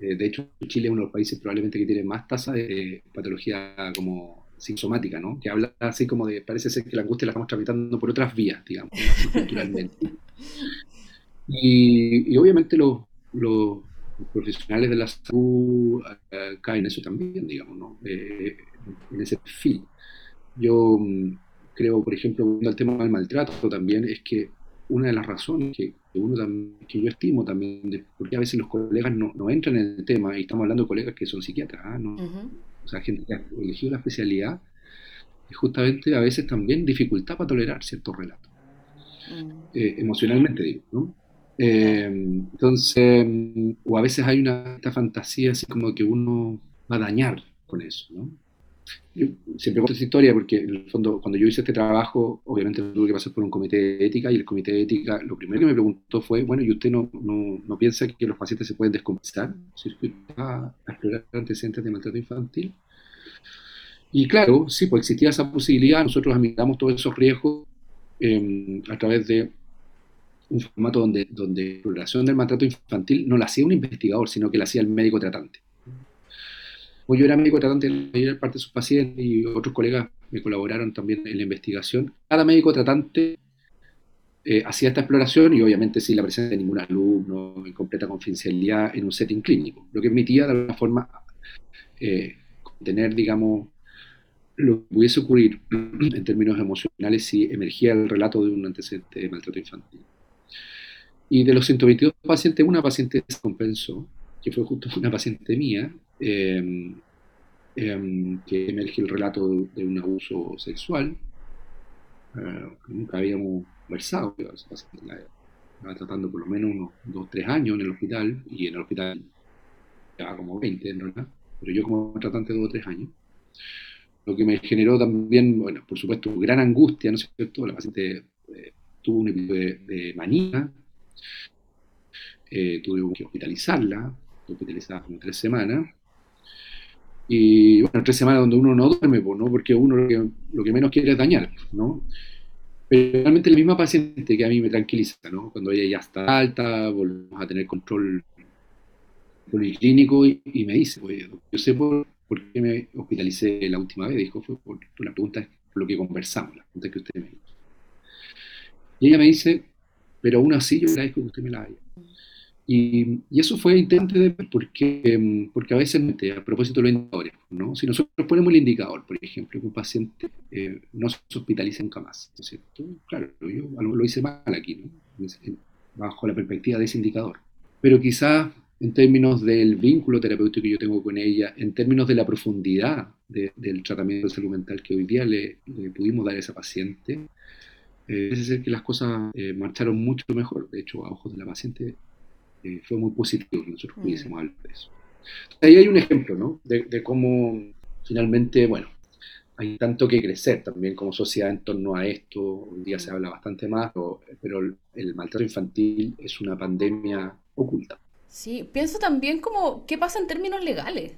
[0.00, 3.02] Eh, de hecho, Chile es uno de los países probablemente que tiene más tasa de
[3.14, 5.38] patología como psicosomática, ¿no?
[5.40, 8.34] Que habla así como de, parece ser que la angustia la estamos tramitando por otras
[8.34, 8.92] vías, digamos,
[9.32, 9.96] culturalmente.
[11.50, 12.98] Y, obviamente los,
[14.32, 17.98] profesionales de la salud eh, caen en eso también, digamos, ¿no?
[18.04, 18.56] Eh,
[19.10, 19.82] en ese perfil.
[20.56, 21.38] Yo mm,
[21.74, 24.50] creo, por ejemplo, volviendo al tema del maltrato también, es que
[24.88, 26.36] una de las razones que, uno
[26.88, 30.04] que yo estimo también, de, porque a veces los colegas no, no, entran en el
[30.04, 31.98] tema, y estamos hablando de colegas que son psiquiatras, ¿ah?
[31.98, 32.16] ¿no?
[32.84, 34.60] o sea, gente que ha elegido la especialidad,
[35.50, 38.50] es justamente a veces también dificultad para tolerar ciertos relatos.
[39.30, 39.50] Mm.
[39.74, 41.14] Eh, emocionalmente digo, ¿no?
[41.58, 43.26] Eh, entonces,
[43.84, 48.06] o a veces hay una fantasía así como que uno va a dañar con eso,
[48.10, 48.30] ¿no?
[49.58, 53.08] Siempre cuento esta historia porque en el fondo cuando yo hice este trabajo, obviamente tuve
[53.08, 55.66] que pasar por un comité de ética y el comité de ética lo primero que
[55.66, 58.92] me preguntó fue, bueno, ¿y usted no, no, no piensa que los pacientes se pueden
[58.92, 62.72] descompensar si usted va a explorar antecedentes de maltrato infantil?
[64.12, 67.66] Y claro, sí, pues existía esa posibilidad, nosotros admitamos todos esos riesgos
[68.20, 69.50] em, a través de
[70.50, 74.50] un formato donde, donde la exploración del maltrato infantil no la hacía un investigador, sino
[74.50, 75.60] que la hacía el médico tratante.
[77.06, 80.42] Pues yo era médico tratante la mayor parte de sus pacientes y otros colegas me
[80.42, 82.12] colaboraron también en la investigación.
[82.28, 83.38] Cada médico tratante
[84.44, 88.94] eh, hacía esta exploración y obviamente sin la presencia de ningún alumno, en completa confidencialidad,
[88.94, 91.08] en un setting clínico, lo que permitía de alguna forma
[92.00, 92.36] eh,
[92.82, 93.68] tener, digamos,
[94.56, 99.28] lo que pudiese ocurrir en términos emocionales si emergía el relato de un antecedente de
[99.28, 100.00] maltrato infantil.
[101.30, 104.06] Y de los 122 pacientes, una paciente se compensó,
[104.42, 106.94] que fue justo una paciente mía, Em,
[107.76, 111.16] em, que emerge el relato de, un abuso sexual,
[112.36, 117.90] eh, nunca habíamos conversado, estaba tratando por lo menos unos 2, 3 años en el
[117.90, 119.22] hospital, y en el hospital
[120.18, 121.28] ya como 20 en realidad,
[121.60, 123.10] pero yo como tratante 2 o 3 años.
[124.26, 127.66] Lo que me generó también, bueno, por supuesto, gran angustia, ¿no es cierto?
[127.66, 130.70] La paciente eh, tuvo un episodio de, manía,
[132.50, 134.12] eh, tuve que hospitalizarla,
[134.48, 135.88] hospitalizada como tres semanas,
[137.28, 139.50] y bueno, tres semanas donde uno no duerme, ¿no?
[139.50, 142.02] porque uno lo que, menos quiere es dañar, ¿no?
[142.88, 145.50] Pero realmente la misma paciente que a mí me tranquiliza, ¿no?
[145.50, 148.24] Cuando ella ya está alta, volvemos a tener control
[149.50, 152.06] policlínico y, y me dice, oye, yo sé por,
[152.52, 156.56] qué me hospitalicé la última vez, dijo, fue por, la pregunta por lo que conversamos,
[156.56, 157.54] la pregunta que usted me hizo.
[159.00, 159.64] Y ella me dice,
[160.20, 161.76] pero aún así yo agradezco que usted me la haya.
[162.66, 166.02] Y, eso fue interesante de porque, porque a veces,
[166.36, 167.74] a propósito de los indicadores, ¿no?
[167.74, 172.00] si nosotros ponemos el indicador, por ejemplo, que un paciente eh, no se hospitaliza nunca
[172.00, 172.84] más, ¿no es cierto?
[173.06, 174.82] Claro, yo lo hice mal aquí,
[175.18, 175.26] ¿no?
[175.94, 177.38] bajo la perspectiva de ese indicador.
[177.80, 178.48] Pero quizás
[178.80, 183.08] en términos del vínculo terapéutico que yo tengo con ella, en términos de la profundidad
[183.28, 185.58] del tratamiento de salud mental que hoy día le,
[185.94, 187.18] pudimos dar a esa paciente,
[188.08, 190.70] eh, parece ser que las cosas eh, marcharon mucho mejor.
[190.70, 191.94] De hecho, a ojos de la paciente
[192.64, 194.02] eh, fue muy positivo que nosotros mm.
[194.02, 194.90] pudiésemos hablar de eso.
[195.60, 196.60] Ahí hay un ejemplo, ¿no?
[196.64, 197.60] De, cómo
[198.02, 198.88] finalmente, bueno,
[199.56, 202.42] hay tanto que crecer también como sociedad en torno a esto.
[202.42, 203.14] Hoy día se mm.
[203.14, 203.92] habla bastante más,
[204.40, 204.60] pero,
[204.94, 208.00] el, maltrato infantil es una pandemia oculta.
[208.26, 211.12] Sí, pienso también como, ¿qué pasa en términos legales?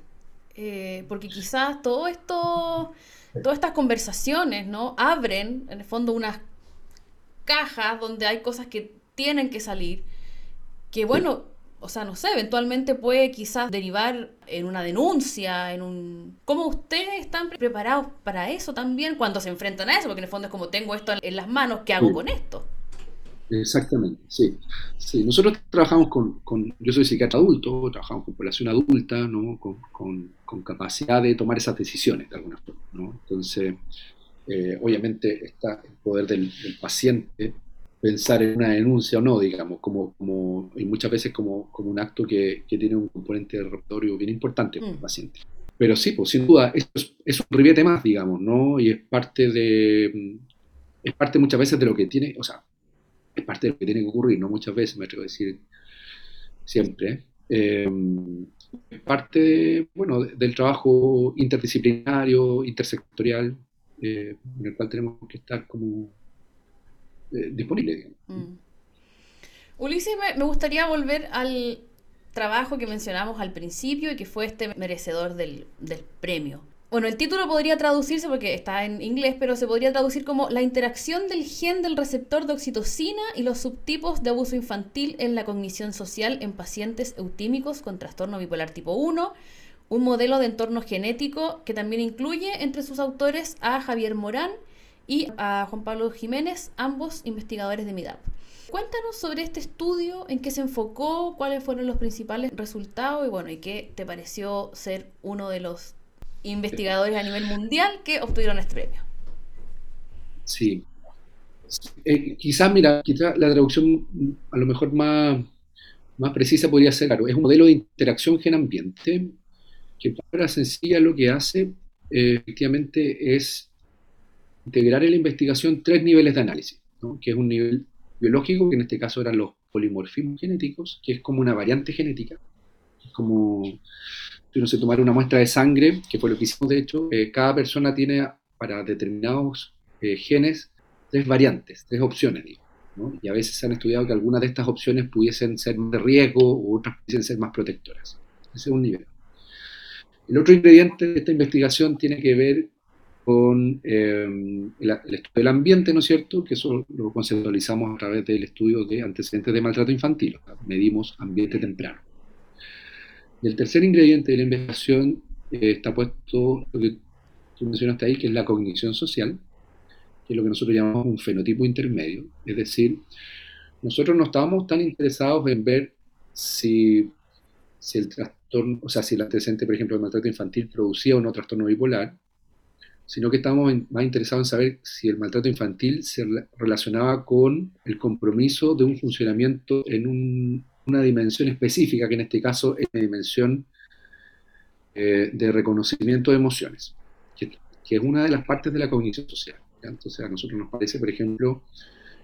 [0.56, 2.92] Eh, porque quizás todo esto,
[3.42, 4.94] todas estas conversaciones, ¿no?
[4.98, 6.40] Abren, en el fondo, unas
[7.50, 10.04] cajas donde hay cosas que tienen que salir
[10.92, 11.44] que bueno,
[11.80, 16.36] o sea, no sé, eventualmente puede quizás derivar en una denuncia, en un...
[16.44, 20.06] ¿Cómo ustedes están preparados para eso también cuando se enfrentan a eso?
[20.06, 22.66] Porque en el fondo es como tengo esto en las manos, ¿qué hago con esto?
[23.48, 24.58] Exactamente, sí.
[24.96, 25.24] sí.
[25.24, 29.58] Nosotros trabajamos con, con, yo soy psiquiatra adulto, trabajamos con población adulta, ¿no?
[29.58, 33.12] Con, con, con capacidad de tomar esas decisiones de alguna forma, ¿no?
[33.22, 33.74] Entonces,
[34.52, 37.54] eh, obviamente está el poder del, del paciente
[38.00, 42.00] pensar en una denuncia o no, digamos, como, como y muchas veces como, como un
[42.00, 45.00] acto que, que, tiene un componente repertorio bien importante para el mm.
[45.00, 45.40] paciente.
[45.76, 46.90] Pero sí, pues sin duda, es,
[47.24, 48.80] es, un ribiete más, digamos, ¿no?
[48.80, 50.38] Y es parte de,
[51.02, 52.62] es parte muchas veces de lo que tiene, o sea,
[53.34, 54.48] es parte de lo que tiene que ocurrir, ¿no?
[54.48, 55.58] Muchas veces, me atrevo a decir,
[56.64, 57.24] siempre.
[57.48, 58.46] Em,
[58.90, 63.56] es parte, bueno, del trabajo interdisciplinario, intersectorial,
[64.02, 66.08] eh, en el cual tenemos que estar como
[67.32, 68.10] eh, disponible.
[68.26, 68.54] Mm.
[69.78, 71.78] Ulises, me, gustaría volver al
[72.32, 75.66] trabajo que mencionamos al principio y que fue este merecedor del,
[76.20, 76.60] premio.
[76.90, 80.62] bueno, el título podría traducirse porque está en inglés, pero se podría traducir como la
[80.62, 85.44] interacción del gen del receptor de oxitocina y los subtipos de abuso infantil en la
[85.44, 89.32] cognición social en pacientes eutímicos con trastorno bipolar tipo 1,
[89.90, 94.52] un modelo de entorno genético que también incluye entre sus autores a Javier Morán
[95.08, 98.20] y a Juan Pablo Jiménez, ambos investigadores de MIDAP.
[98.70, 103.50] Cuéntanos sobre este estudio, en qué se enfocó, cuáles fueron los principales resultados y bueno,
[103.50, 105.96] y qué te pareció ser uno de los
[106.44, 109.02] investigadores a nivel mundial que obtuvieron este premio.
[110.44, 110.84] Sí.
[112.04, 114.06] Eh, quizás, mira, quizás la traducción
[114.52, 115.40] a lo mejor más,
[116.16, 119.32] más precisa podría ser, claro, es un modelo de interacción gen-ambiente
[120.00, 121.72] que para sencilla lo que hace
[122.10, 123.70] eh, efectivamente es
[124.66, 126.80] integrar en la investigación tres niveles de análisis,
[127.20, 127.86] que es un nivel
[128.18, 132.36] biológico, que en este caso eran los polimorfismos genéticos, que es como una variante genética,
[133.04, 133.62] es como
[134.52, 137.08] si uno se tomara una muestra de sangre, que fue lo que hicimos de hecho,
[137.10, 138.26] eh, cada persona tiene
[138.58, 140.70] para determinados eh, genes
[141.10, 142.44] tres variantes, tres opciones,
[143.22, 146.58] y a veces se han estudiado que algunas de estas opciones pudiesen ser de riesgo
[146.58, 148.18] u otras pudiesen ser más protectoras.
[148.54, 149.06] Ese es un nivel.
[150.30, 152.68] El otro ingrediente de esta investigación tiene que ver
[153.24, 154.28] con eh,
[154.78, 156.44] el, estudio del ambiente, ¿no es cierto?
[156.44, 160.38] Que eso lo conceptualizamos a través del estudio de antecedentes de maltrato infantil.
[160.66, 162.00] medimos ambiente temprano.
[163.42, 165.20] Y el tercer ingrediente de la investigación
[165.50, 166.96] eh, está puesto, lo que
[167.58, 169.36] tú mencionaste ahí, que es la cognición social,
[170.26, 172.24] que es lo que nosotros llamamos un fenotipo intermedio.
[172.46, 173.00] Es decir,
[173.82, 175.92] nosotros no estábamos tan interesados en ver
[176.32, 177.10] si,
[177.80, 181.20] si el trastorno, o sea, si el antecedente, por ejemplo, de maltrato infantil producía o
[181.20, 182.16] no trastorno bipolar,
[183.06, 186.24] sino que estábamos más interesados en saber si el maltrato infantil se
[186.56, 192.42] relacionaba con el compromiso de un funcionamiento en un una dimensión específica, que en este
[192.42, 193.64] caso es la dimensión
[194.94, 196.94] eh, de reconocimiento de emociones,
[197.36, 197.58] que,
[197.88, 199.56] es una de las partes de la cognición social.
[199.82, 201.64] Entonces a nosotros nos parece, por ejemplo,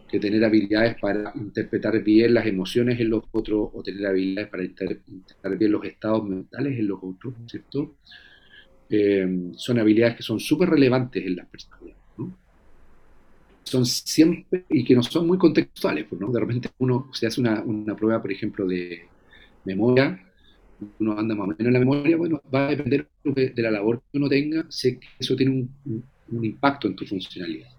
[0.08, 4.64] que tener habilidades para interpretar bien las emociones en los otros o tener habilidades para
[4.64, 7.96] interpretar bien los estados mentales en los otros, ¿cierto?
[8.88, 11.76] Eh, son habilidades que son súper relevantes en las personas
[13.66, 16.30] son siempre, y que no son muy contextuales, pues, ¿no?
[16.30, 19.06] De repente uno se hace una, una, prueba, por ejemplo, de
[19.64, 20.20] memoria,
[21.00, 24.02] uno anda más o menos en la memoria, bueno, va a depender de, la labor
[24.12, 25.52] que uno tenga, sé que eso tiene
[25.84, 27.70] un, un, impacto en tu funcionalidad.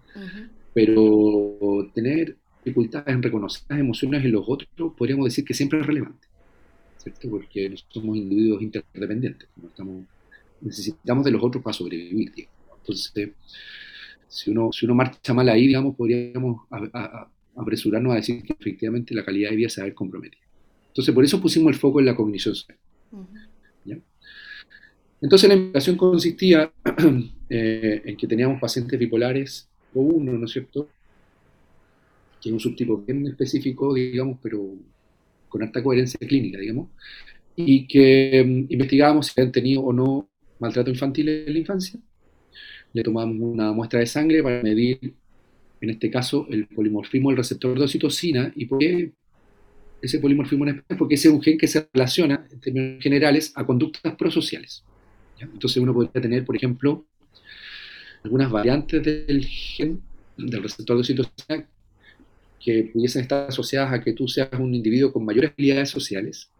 [0.74, 5.86] Pero tener dificultades en reconocer las emociones en los otros, podríamos decir que siempre es
[5.86, 6.26] relevante,
[6.98, 7.30] ¿cierto?
[7.30, 9.48] Porque somos individuos interdependientes,
[10.60, 12.32] necesitamos de los otros para sobrevivir,
[12.80, 13.32] Entonces,
[14.28, 16.62] si uno, si uno marcha mal ahí, digamos, podríamos
[17.56, 20.42] apresurarnos a decir que efectivamente la calidad de vida se va a ver comprometida.
[20.88, 22.78] Entonces, por eso pusimos el foco en la cognición social.
[25.20, 26.72] Entonces, la investigación consistía
[27.50, 30.88] eh, en que teníamos pacientes bipolares o uno, ¿no es cierto?
[32.40, 34.64] Que es un subtipo bien específico, digamos, pero
[35.48, 36.88] con alta coherencia clínica, digamos,
[37.56, 40.28] y que mm, investigábamos si habían tenido o no
[40.60, 42.00] maltrato infantil en la infancia
[42.92, 45.14] le tomamos una muestra de sangre para medir,
[45.80, 48.52] en este caso, el polimorfismo del receptor de oxitocina.
[48.54, 49.12] ¿Y por qué
[50.00, 50.98] ese polimorfismo en especial?
[50.98, 54.84] Porque ese es un gen que se relaciona, en términos generales, a conductas prosociales.
[55.38, 57.06] Entonces uno podría tener, por ejemplo,
[58.24, 60.00] algunas variantes del gen
[60.36, 61.68] del receptor de oxitocina
[62.60, 66.50] que pudiesen estar asociadas a que tú seas un individuo con mayores habilidades sociales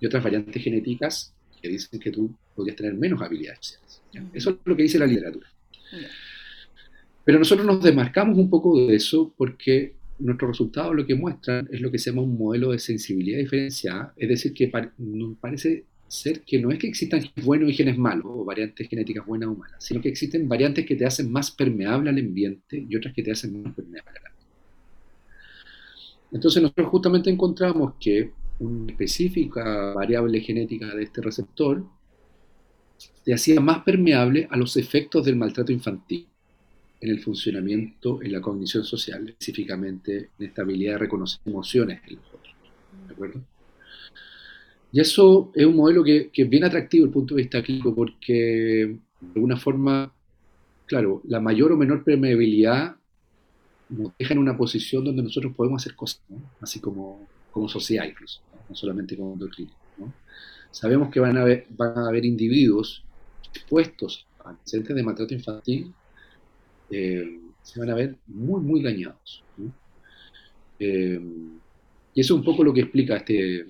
[0.00, 4.02] y otras variantes genéticas que dicen que tú podrías tener menos habilidades sociales.
[4.32, 5.48] Eso es lo que dice la literatura.
[7.24, 11.80] Pero nosotros nos desmarcamos un poco de eso porque nuestros resultados lo que muestran es
[11.80, 16.40] lo que se llama un modelo de sensibilidad diferenciada, es decir, que nos parece ser
[16.42, 19.54] que no es que existan genes buenos y genes malos, o variantes genéticas buenas o
[19.54, 23.22] malas, sino que existen variantes que te hacen más permeable al ambiente y otras que
[23.22, 24.38] te hacen menos permeable al ambiente.
[26.32, 31.84] Entonces nosotros justamente encontramos que una específica variable genética de este receptor
[33.24, 36.26] te hacía más permeable a los efectos del maltrato infantil
[37.00, 42.16] en el funcionamiento, en la cognición social, específicamente en esta habilidad de reconocer emociones en
[42.16, 42.54] los otros.
[43.06, 43.40] ¿De acuerdo?
[44.90, 47.94] Y eso es un modelo que, es bien atractivo desde el punto de vista clínico
[47.94, 50.12] porque, de alguna forma,
[50.86, 52.96] claro, la mayor o menor permeabilidad
[53.90, 56.22] nos deja en una posición donde nosotros podemos hacer cosas,
[56.60, 59.48] así como, como sociedad incluso, no, solamente como mundo.
[59.98, 60.12] ¿no?
[60.70, 63.04] Sabemos que van a haber, van a haber individuos
[63.54, 65.92] expuestos a antecedentes de maltrato infantil,
[66.90, 69.44] eh, se van a ver muy, muy dañados.
[70.78, 71.20] Eh,
[72.14, 73.66] y eso es un poco lo que explica este,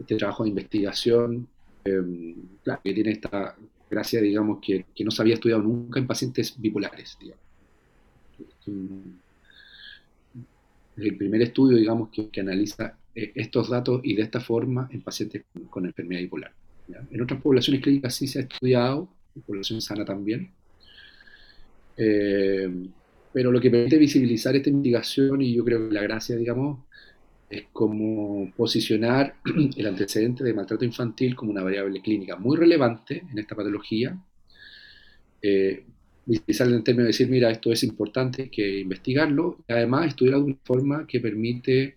[0.00, 1.46] este trabajo de investigación,
[1.84, 2.34] eh,
[2.82, 3.56] que tiene esta,
[3.90, 7.18] gracia, digamos, que, no se había estudiado nunca en pacientes bipolares.
[7.20, 7.44] Digamos.
[10.96, 15.02] El primer estudio, digamos, que, que analiza eh, estos datos y de esta forma en
[15.02, 16.52] pacientes con, enfermedad bipolar.
[17.10, 20.50] En otras poblaciones clínicas sí se ha estudiado, en población sana también,
[21.96, 22.68] eh,
[23.32, 26.80] pero lo que permite visibilizar esta investigación, y yo creo que la gracia, digamos,
[27.50, 29.34] es como posicionar
[29.76, 34.16] el antecedente de maltrato infantil como una variable clínica muy relevante en esta patología,
[35.42, 35.84] eh,
[36.26, 40.58] en términos de decir, mira, esto es importante, que investigarlo, y además estudiarlo de una
[40.62, 41.96] forma que permite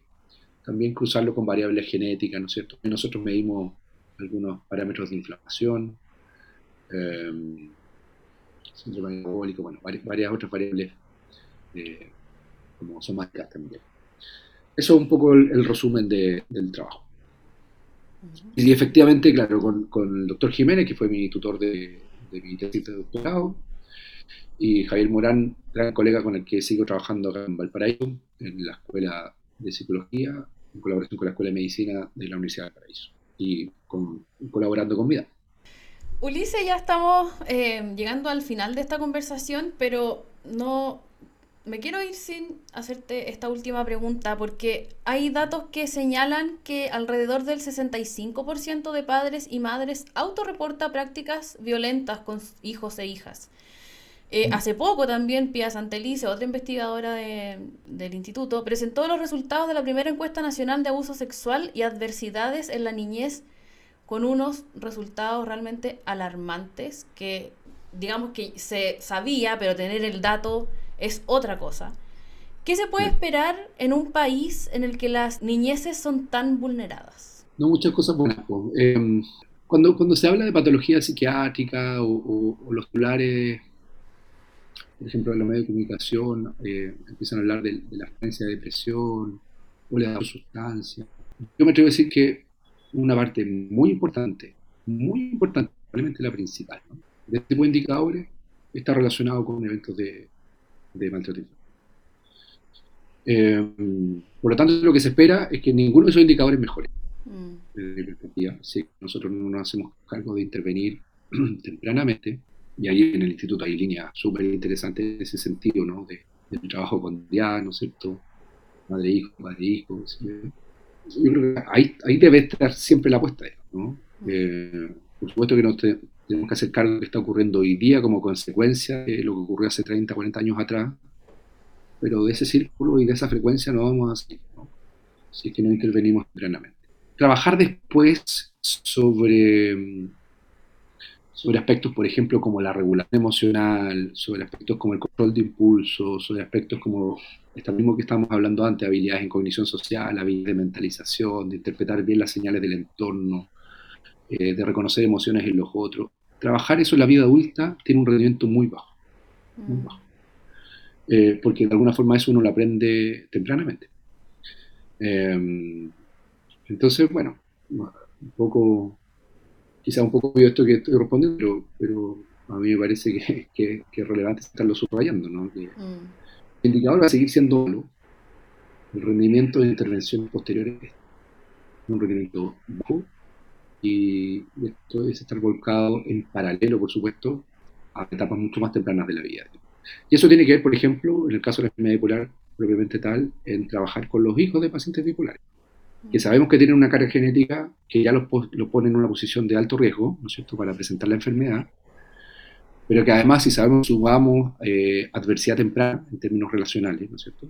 [0.65, 2.79] también cruzarlo con variables genéticas, ¿no es cierto?
[2.81, 3.73] Nosotros medimos
[4.17, 5.97] algunos parámetros de inflamación,
[6.91, 7.69] eh,
[8.73, 10.91] centro metabólico, bueno, varias, otras variables
[11.75, 12.07] eh,
[12.79, 13.81] como somáticas también.
[14.75, 17.03] Eso es un poco el, resumen del trabajo.
[18.55, 19.59] Y efectivamente, claro,
[19.89, 21.99] con, el doctor Jiménez, que fue mi tutor de,
[22.31, 23.55] mi tesis de doctorado,
[24.57, 28.73] y Javier Morán, gran colega con el que sigo trabajando acá en Valparaíso, en la
[28.73, 33.09] Escuela de Psicología, en colaboración con la Escuela de Medicina de la Universidad de Valparaíso,
[33.37, 33.69] y
[34.49, 35.27] colaborando con Vida.
[36.21, 41.01] Ulises, ya estamos eh, llegando al final de esta conversación, pero no
[41.65, 47.43] me quiero ir sin hacerte esta última pregunta, porque hay datos que señalan que alrededor
[47.43, 53.49] del 65% de padres y madres autorreporta prácticas violentas con hijos e hijas.
[54.29, 54.53] Eh, mm.
[54.53, 60.09] hace poco también Pia Santelice, otra investigadora del instituto, presentó los resultados de la primera
[60.09, 63.43] encuesta nacional de abuso sexual y adversidades en la niñez
[64.05, 67.53] con unos resultados realmente alarmantes que
[67.93, 71.93] digamos que se sabía, pero tener el dato es otra cosa.
[72.65, 77.45] ¿Qué se puede esperar en un país en el que las niñeces son tan vulneradas?
[77.57, 78.39] No, muchas cosas buenas.
[78.77, 79.21] Eh,
[79.67, 83.61] cuando, cuando se habla de patología psiquiátrica o, los titulares,
[84.97, 88.55] por ejemplo, en los medios de comunicación, eh, empiezan a hablar de, la experiencia de
[88.55, 89.41] depresión
[89.91, 91.05] o la sustancia.
[91.57, 92.45] Yo me atrevo a decir que
[92.93, 94.53] una parte muy importante,
[94.85, 96.81] muy importante, probablemente la principal,
[97.27, 98.27] de este tipo de indicadores
[98.73, 100.29] está relacionado con eventos de,
[100.93, 101.41] de maltrato
[103.25, 103.65] eh,
[104.41, 106.89] por lo tanto, lo que se espera es que ninguno de esos indicadores mejore.
[107.25, 107.53] Mm.
[108.61, 110.99] Si nosotros no nos hacemos cargo de intervenir
[111.63, 112.39] tempranamente,
[112.77, 116.05] y ahí en el instituto hay líneas súper interesantes en ese sentido, ¿no?
[116.05, 116.21] De,
[116.69, 118.19] trabajo con DIA, ¿no es cierto?
[118.89, 120.03] Madre-hijo, madre-hijo.
[120.19, 123.97] Yo creo que ahí, debe estar siempre la apuesta, ¿no?
[124.19, 124.27] Mm.
[124.27, 124.89] Eh,
[125.19, 125.75] por supuesto que no
[126.27, 129.33] tenemos que hacer cargo de lo que está ocurriendo hoy día como consecuencia de lo
[129.33, 130.93] que ocurrió hace 30, 40 años atrás,
[131.99, 134.39] pero de ese círculo y de esa frecuencia no vamos a salir,
[135.31, 136.77] si es que no intervenimos plenamente.
[137.17, 140.07] Trabajar después sobre,
[141.33, 146.25] sobre aspectos, por ejemplo, como la regulación emocional, sobre aspectos como el control de impulsos,
[146.25, 147.19] sobre aspectos como
[147.55, 152.03] esto mismo que estábamos hablando antes, habilidades en cognición social, habilidades de mentalización, de interpretar
[152.03, 153.49] bien las señales del entorno,
[154.29, 156.09] eh, de reconocer emociones en los otros.
[156.39, 158.95] Trabajar eso en la vida adulta tiene un rendimiento muy bajo.
[159.57, 159.85] Muy mm.
[159.85, 159.99] bajo.
[161.07, 163.89] Eh, porque de alguna forma eso uno lo aprende tempranamente.
[164.99, 165.91] Em,
[166.67, 167.37] entonces, bueno,
[167.69, 168.97] un poco,
[169.81, 172.17] quizá un poco obvio esto que estoy respondiendo, pero, pero
[172.55, 175.51] a mí me parece que, que, es relevante estarlo subrayando, ¿no?
[175.51, 176.23] Que mm.
[176.63, 177.83] El indicador va a seguir siendo malo.
[178.93, 180.91] El rendimiento de intervenciones posteriores es
[181.89, 183.03] un rendimiento bajo
[183.83, 187.43] y esto debe estar volcado en paralelo, por supuesto,
[187.93, 189.43] a etapas mucho más tempranas de la vida.
[190.09, 192.99] Y eso tiene que ver, por ejemplo, en el caso de la enfermedad bipolar propiamente
[192.99, 195.41] tal, en trabajar con los hijos de pacientes bipolares,
[196.11, 199.57] que sabemos que tienen una carga genética que ya los, pone en una posición de
[199.57, 201.67] alto riesgo, ¿no es cierto?, para presentar la enfermedad,
[202.87, 207.47] pero que además, si sabemos, sumamos eh, adversidad temprana en términos relacionales, ¿no es cierto?,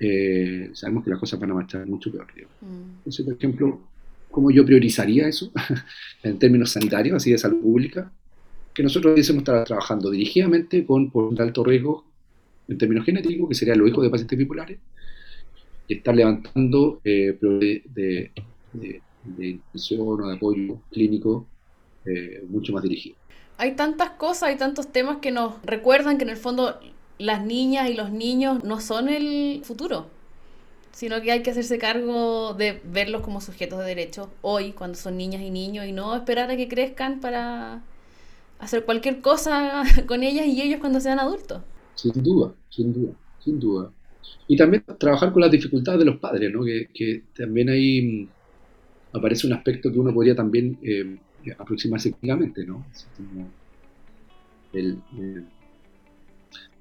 [0.00, 2.26] eh, sabemos que las cosas van a marchar mucho peor.
[2.60, 2.98] Mm.
[2.98, 3.80] Entonces, por ejemplo,
[4.30, 5.52] cómo yo priorizaría eso
[6.22, 8.12] en términos sanitarios, así de salud pública,
[8.74, 12.04] que nosotros debiésemos estar trabajando dirigidamente con por alto riesgo
[12.68, 14.78] en términos genéticos, que serían los hijos de pacientes bipolares,
[15.88, 17.82] y estar levantando eh, de,
[18.72, 19.02] de,
[19.38, 21.46] intención o de apoyo clínico
[22.04, 23.16] eh, mucho más dirigido.
[23.56, 26.78] Hay tantas cosas, hay tantos temas que nos recuerdan que en el fondo
[27.18, 30.06] las niñas y los niños no son el futuro
[30.98, 35.16] sino que hay que hacerse cargo de verlos como sujetos de derecho hoy, cuando son
[35.16, 37.84] niñas y niños, y no esperar a que crezcan para
[38.58, 41.62] hacer cualquier cosa con ellas y ellos cuando sean adultos.
[41.94, 43.92] Sin duda, sin duda, sin duda.
[44.48, 46.64] Y también trabajar con las dificultades de los padres, ¿no?
[46.64, 51.16] que, que también ahí mm, aparece un aspecto que uno podría también eh,
[51.56, 52.84] aproximarse clínicamente, ¿no?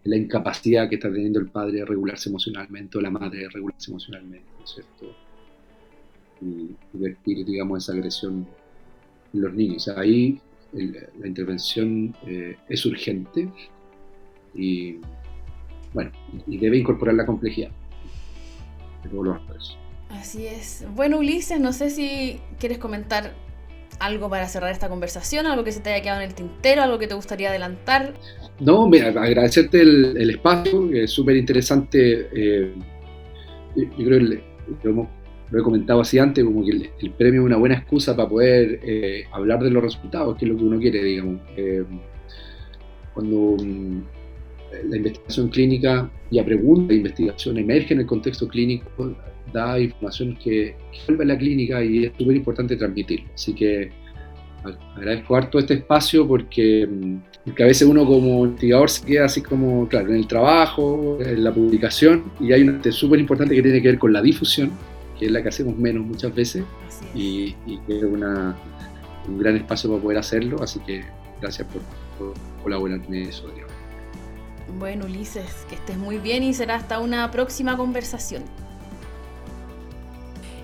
[0.08, 3.91] La incapacidad que está teniendo el padre de regularse emocionalmente o la madre de regularse
[3.91, 5.16] emocionalmente, ¿no es cierto?
[6.41, 8.47] Y, vertir, digamos, esa agresión
[9.34, 9.88] en los niños.
[9.89, 10.39] ahí
[10.74, 13.49] la intervención eh, es urgente
[14.53, 14.97] y,
[15.93, 16.12] bueno,
[16.45, 17.72] y debe incorporar la complejidad
[19.03, 19.78] de todos los actores.
[20.10, 20.86] Así es.
[20.95, 23.34] Bueno, Ulises, no sé si quieres comentar
[23.99, 26.97] algo para cerrar esta conversación, algo que se te haya quedado en el tintero, algo
[26.97, 28.14] que te gustaría adelantar.
[28.60, 32.28] No, me, agradecerte el, espacio, es súper interesante.
[32.34, 32.74] Eh,
[33.76, 34.43] yo creo que
[34.84, 35.08] lo,
[35.60, 39.26] he comentado así antes, como que el, premio es una buena excusa para poder eh,
[39.32, 41.39] hablar de los resultados, que es lo que uno quiere, digamos.
[41.55, 41.84] Eh,
[43.14, 44.01] cuando mm,
[44.89, 49.16] la investigación clínica y a pregunta de investigación emerge en el contexto clínico,
[49.53, 50.76] da información que,
[51.08, 53.28] vuelve a la clínica y es súper importante transmitirlo.
[53.34, 53.91] Así que
[54.95, 56.88] agradezco harto este espacio porque,
[57.45, 61.43] porque, a veces uno como investigador se queda así como, claro, en el trabajo, en
[61.43, 64.72] la publicación, y hay una súper importante que tiene que ver con la difusión,
[65.20, 66.64] que es la que hacemos menos muchas veces,
[67.14, 67.53] y,
[67.88, 68.55] que es una,
[69.28, 71.03] un gran espacio para poder hacerlo, así que
[71.41, 71.82] gracias por,
[72.18, 72.34] por
[72.64, 73.49] colaborar en eso.
[74.78, 78.43] Bueno, Ulises, que estés muy bien y será hasta una próxima conversación.